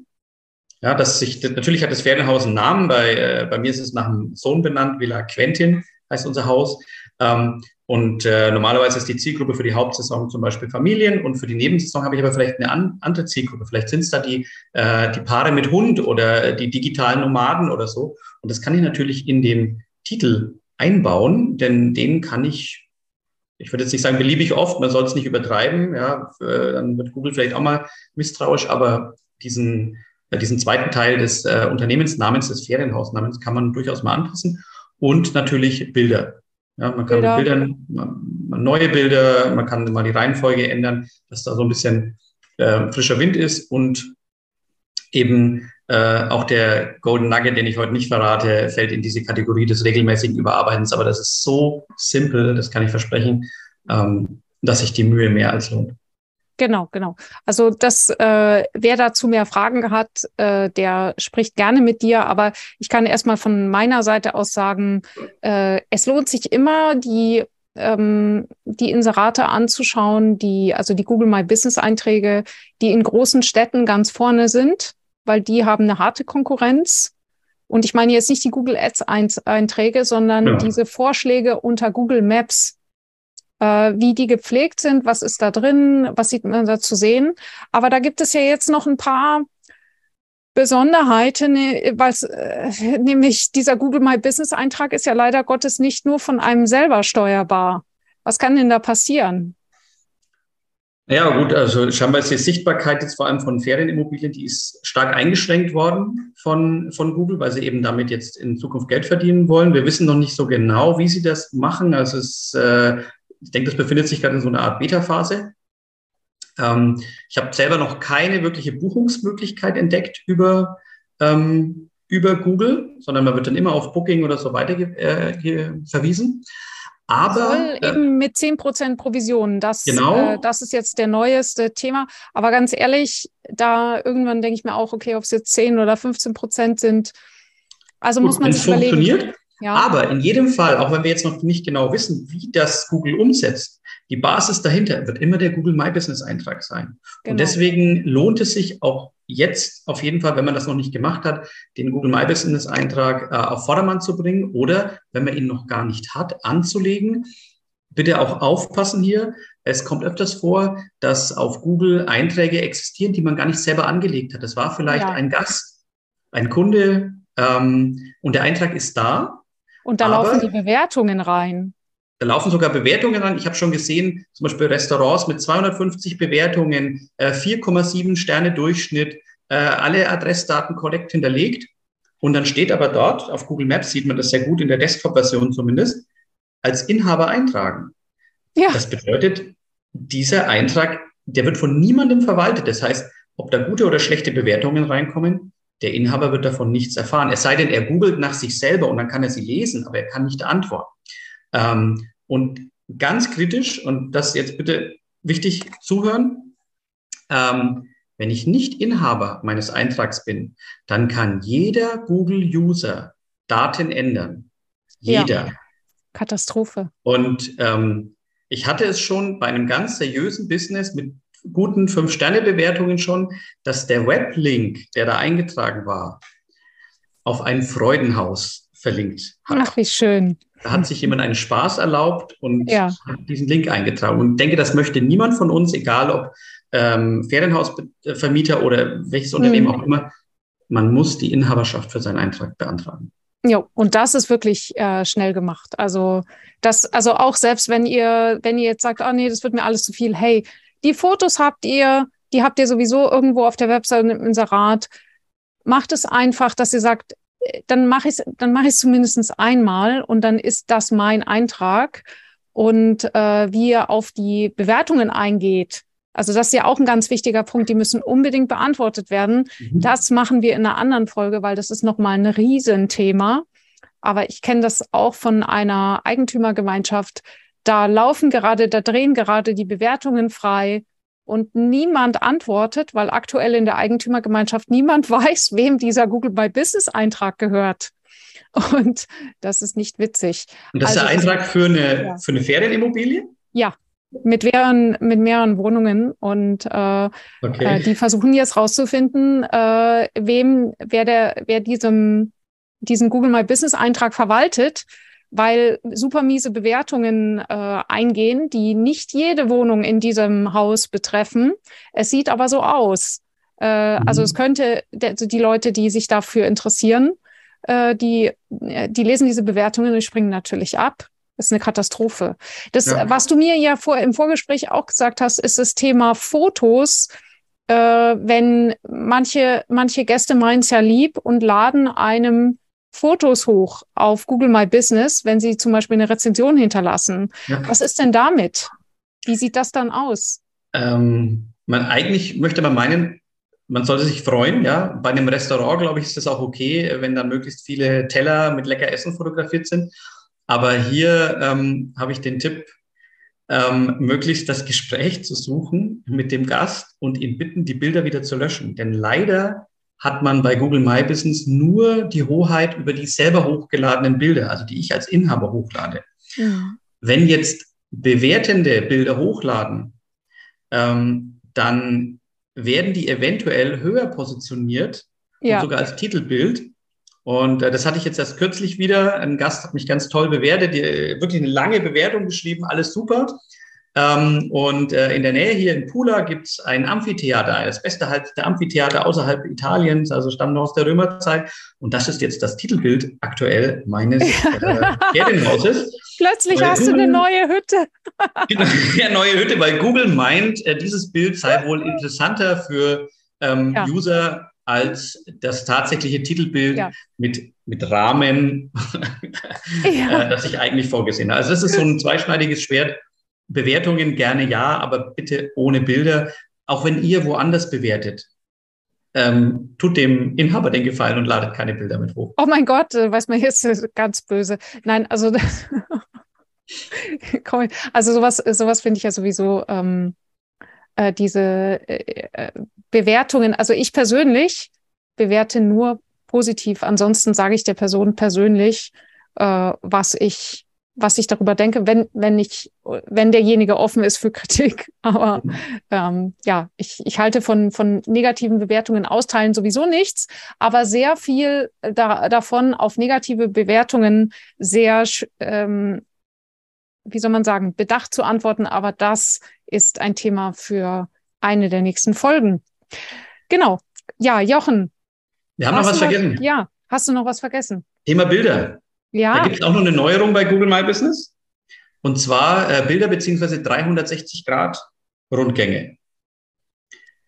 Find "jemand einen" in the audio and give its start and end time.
231.00-231.34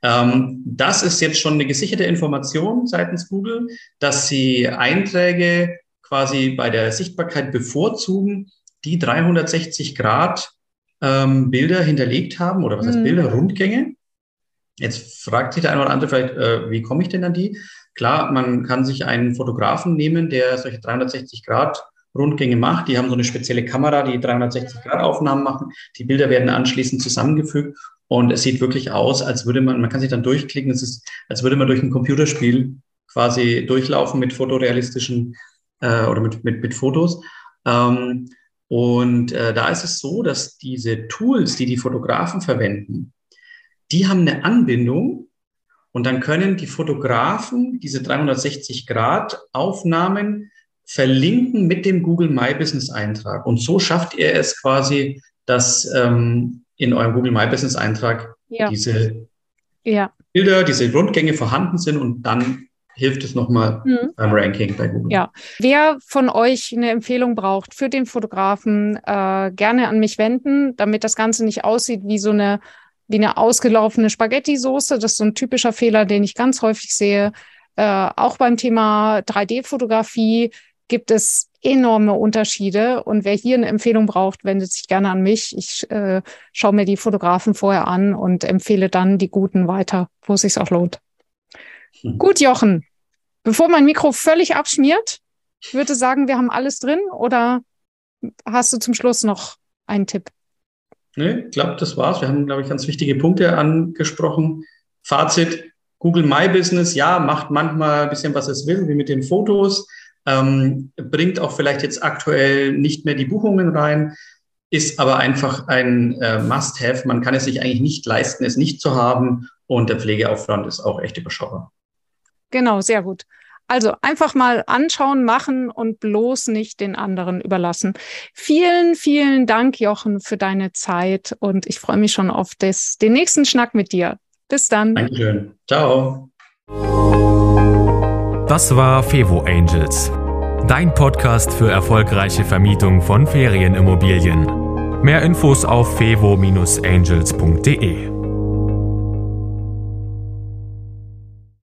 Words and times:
Ähm, 0.03 0.63
das 0.65 1.03
ist 1.03 1.21
jetzt 1.21 1.39
schon 1.39 1.55
eine 1.55 1.67
gesicherte 1.67 2.05
Information 2.05 2.87
seitens 2.87 3.29
Google, 3.29 3.69
dass 3.99 4.29
sie 4.29 4.69
Einträge 4.69 5.79
quasi 6.03 6.51
bei 6.51 6.71
der 6.71 6.91
Sichtbarkeit 6.93 7.53
bevorzugen, 7.53 8.51
die 8.85 8.99
360 8.99 9.95
Grad 9.95 10.53
ähm, 11.01 11.51
Bilder 11.51 11.83
hinterlegt 11.83 12.39
haben 12.39 12.65
oder 12.65 12.79
was 12.79 12.87
heißt 12.87 12.99
mhm. 12.99 13.05
Bilder, 13.05 13.33
Rundgänge. 13.33 13.95
Jetzt 14.79 15.23
fragt 15.23 15.55
sich 15.55 15.63
der 15.63 15.73
eine 15.73 15.83
oder 15.83 15.91
andere 15.91 16.09
vielleicht, 16.09 16.35
äh, 16.35 16.71
wie 16.71 16.83
komme 16.83 17.03
ich 17.03 17.09
denn 17.09 17.25
an 17.25 17.35
die? 17.35 17.59
Klar, 17.95 18.33
man 18.33 18.65
kann 18.65 18.85
sich 18.85 19.05
einen 19.05 19.35
Fotografen 19.35 19.95
nehmen, 19.97 20.31
der 20.31 20.59
solche 20.59 20.81
360 20.81 21.45
Grad 21.45 21.83
Rundgänge 22.15 22.57
macht. 22.57 22.89
Die 22.89 22.99
haben 22.99 23.09
so 23.09 23.15
eine 23.15 23.25
spezielle 23.25 23.65
Kamera, 23.65 24.03
die 24.03 24.21
360 24.21 24.83
Grad 24.83 25.01
Aufnahmen 25.01 25.43
machen. 25.43 25.73
Die 25.97 26.05
Bilder 26.05 26.31
werden 26.31 26.49
anschließend 26.49 27.03
zusammengefügt 27.03 27.79
und 28.09 28.31
es 28.31 28.43
sieht 28.43 28.61
wirklich 28.61 28.91
aus, 28.91 29.23
als 29.23 29.47
würde 29.47 29.61
man, 29.61 29.81
man 29.81 29.89
kann 29.89 30.01
sich 30.01 30.11
dann 30.11 30.23
durchklicken, 30.23 30.71
es 30.71 30.83
ist, 30.83 31.09
als 31.29 31.43
würde 31.43 31.57
man 31.57 31.67
durch 31.67 31.83
ein 31.83 31.91
Computerspiel 31.91 32.77
quasi 33.11 33.65
durchlaufen 33.67 34.21
mit 34.21 34.33
fotorealistischen 34.33 35.37
äh, 35.81 36.05
oder 36.05 36.21
mit, 36.21 36.45
mit, 36.45 36.61
mit 36.63 36.75
Fotos. 36.75 37.23
Ähm, 37.65 38.29
und 38.69 39.33
äh, 39.33 39.53
da 39.55 39.69
ist 39.69 39.85
es 39.85 39.99
so, 39.99 40.23
dass 40.23 40.57
diese 40.57 41.09
Tools, 41.09 41.57
die 41.57 41.67
die 41.67 41.77
Fotografen 41.77 42.41
verwenden, 42.41 43.13
die 43.91 44.07
haben 44.07 44.21
eine 44.21 44.45
Anbindung 44.45 45.29
und 45.93 46.05
dann 46.05 46.21
können 46.21 46.57
die 46.57 46.67
Fotografen 46.67 47.79
diese 47.81 48.01
360-Grad-Aufnahmen 48.01 50.51
verlinken 50.87 51.67
mit 51.67 51.85
dem 51.87 52.03
Google 52.03 52.31
My 52.31 52.55
Business 52.55 52.91
Eintrag. 52.91 53.47
Und 53.47 53.59
so 53.59 53.79
schafft 53.79 54.15
ihr 54.15 54.35
es 54.35 54.61
quasi, 54.61 55.23
dass 55.47 55.89
ähm, 55.95 56.65
in 56.77 56.93
eurem 56.93 57.15
Google 57.15 57.33
My 57.33 57.47
Business 57.47 57.77
Eintrag 57.77 58.35
ja. 58.49 58.69
diese 58.69 59.27
ja. 59.85 60.13
Bilder, 60.33 60.65
diese 60.65 60.93
Rundgänge 60.93 61.35
vorhanden 61.35 61.79
sind 61.79 61.99
und 61.99 62.23
dann 62.23 62.67
hilft 62.95 63.25
es 63.25 63.35
nochmal 63.35 63.83
mhm. 63.85 64.13
beim 64.17 64.33
Ranking 64.33 64.77
bei 64.77 64.89
Google. 64.89 65.13
Ja, 65.13 65.31
wer 65.59 65.99
von 66.07 66.29
euch 66.29 66.75
eine 66.77 66.91
Empfehlung 66.91 67.35
braucht 67.35 67.75
für 67.75 67.89
den 67.89 68.07
Fotografen, 68.07 68.97
äh, 68.97 69.51
gerne 69.55 69.89
an 69.89 69.99
mich 69.99 70.19
wenden, 70.19 70.77
damit 70.77 71.05
das 71.05 71.17
Ganze 71.17 71.45
nicht 71.45 71.65
aussieht 71.65 72.03
wie 72.05 72.19
so 72.19 72.31
eine 72.31 72.61
wie 73.09 73.17
eine 73.17 73.37
ausgelaufene 73.37 74.11
Spaghetti-Soße. 74.11 74.99
Das 74.99 75.13
ist 75.13 75.19
so 75.19 75.25
ein 75.25 75.35
typischer 75.35 75.73
Fehler, 75.73 76.05
den 76.05 76.25
ich 76.25 76.35
ganz 76.35 76.63
häufig 76.63 76.95
sehe. 76.95 77.33
Äh, 77.77 78.11
auch 78.17 78.37
beim 78.37 78.57
Thema 78.57 79.19
3D-Fotografie 79.21 80.51
gibt 80.89 81.11
es 81.11 81.49
enorme 81.63 82.13
Unterschiede. 82.13 83.05
Und 83.05 83.25
wer 83.25 83.35
hier 83.35 83.57
eine 83.57 83.67
Empfehlung 83.67 84.07
braucht, 84.07 84.45
wendet 84.45 84.73
sich 84.73 84.89
gerne 84.89 85.11
an 85.11 85.23
mich. 85.23 85.57
Ich 85.57 85.91
äh, 85.91 86.23
schaue 86.53 86.75
mir 86.75 86.85
die 86.85 86.97
Fotografen 86.97 87.55
vorher 87.55 87.89
an 87.89 88.15
und 88.15 88.45
empfehle 88.45 88.89
dann 88.89 89.19
die 89.19 89.31
guten 89.31 89.69
weiter, 89.69 90.09
wo 90.23 90.35
es 90.35 90.43
sich 90.43 90.59
auch 90.59 90.71
lohnt. 90.71 91.01
Hm. 92.01 92.19
Gut, 92.19 92.41
Jochen. 92.41 92.85
Bevor 93.45 93.69
mein 93.69 93.85
Mikro 93.85 94.13
völlig 94.13 94.55
abschmiert, 94.55 95.19
ich 95.61 95.75
würde 95.75 95.95
sagen, 95.95 96.29
wir 96.29 96.37
haben 96.37 96.51
alles 96.51 96.79
drin 96.79 97.01
oder 97.13 97.61
hast 98.45 98.73
du 98.73 98.79
zum 98.79 98.95
Schluss 98.95 99.25
noch 99.25 99.57
einen 99.87 100.07
Tipp? 100.07 100.31
Nee, 101.17 101.45
ich 101.47 101.51
glaube, 101.51 101.77
das 101.79 101.97
war's. 101.97 102.21
Wir 102.21 102.29
haben, 102.29 102.47
glaube 102.47 102.63
ich, 102.63 102.69
ganz 102.69 102.87
wichtige 102.87 103.15
Punkte 103.17 103.57
angesprochen. 103.57 104.65
Fazit, 105.03 105.73
Google 105.99 106.25
My 106.25 106.49
Business, 106.49 106.95
ja, 106.95 107.19
macht 107.19 107.51
manchmal 107.51 108.05
ein 108.05 108.11
bisschen, 108.11 108.35
was 108.35 108.49
es 108.49 108.67
will, 108.67 108.89
wie 108.89 108.95
mit 108.95 109.09
den 109.09 109.23
Fotos, 109.23 109.87
ähm, 110.27 110.93
bringt 110.97 111.39
auch 111.39 111.53
vielleicht 111.53 111.83
jetzt 111.83 112.03
aktuell 112.03 112.73
nicht 112.73 113.05
mehr 113.05 113.15
die 113.15 113.27
Buchungen 113.27 113.77
rein, 113.77 114.15
ist 114.71 114.99
aber 114.99 115.19
einfach 115.19 115.69
ein 115.69 116.21
äh, 116.21 116.43
Must-Have. 116.43 117.07
Man 117.07 117.21
kann 117.21 117.35
es 117.35 117.45
sich 117.45 117.61
eigentlich 117.61 117.81
nicht 117.81 118.07
leisten, 118.07 118.45
es 118.45 118.57
nicht 118.57 118.81
zu 118.81 118.95
haben 118.95 119.49
und 119.67 119.91
der 119.91 120.01
Pflegeaufwand 120.01 120.67
ist 120.67 120.81
auch 120.81 121.01
echt 121.01 121.19
überschaubar. 121.19 121.73
Genau, 122.51 122.81
sehr 122.81 123.03
gut. 123.03 123.25
Also 123.73 123.95
einfach 124.03 124.35
mal 124.35 124.65
anschauen, 124.67 125.25
machen 125.25 125.71
und 125.71 125.99
bloß 125.99 126.49
nicht 126.49 126.81
den 126.81 126.95
anderen 126.95 127.41
überlassen. 127.41 127.95
Vielen, 128.35 128.97
vielen 128.97 129.47
Dank, 129.47 129.81
Jochen, 129.81 130.21
für 130.21 130.37
deine 130.37 130.75
Zeit 130.75 131.35
und 131.41 131.65
ich 131.65 131.81
freue 131.81 131.97
mich 131.97 132.13
schon 132.13 132.31
auf 132.31 132.51
das, 132.59 132.99
den 132.99 133.15
nächsten 133.15 133.47
Schnack 133.47 133.75
mit 133.75 133.93
dir. 133.93 134.19
Bis 134.51 134.69
dann. 134.69 134.95
Dankeschön. 134.95 135.55
Ciao. 135.67 136.29
Das 138.47 138.77
war 138.77 139.03
Fevo 139.03 139.41
Angels, 139.41 140.13
dein 140.69 140.93
Podcast 140.93 141.51
für 141.51 141.71
erfolgreiche 141.71 142.45
Vermietung 142.45 143.01
von 143.01 143.27
Ferienimmobilien. 143.27 145.01
Mehr 145.01 145.23
Infos 145.23 145.65
auf 145.65 145.97
fevo-angels.de. 145.97 148.12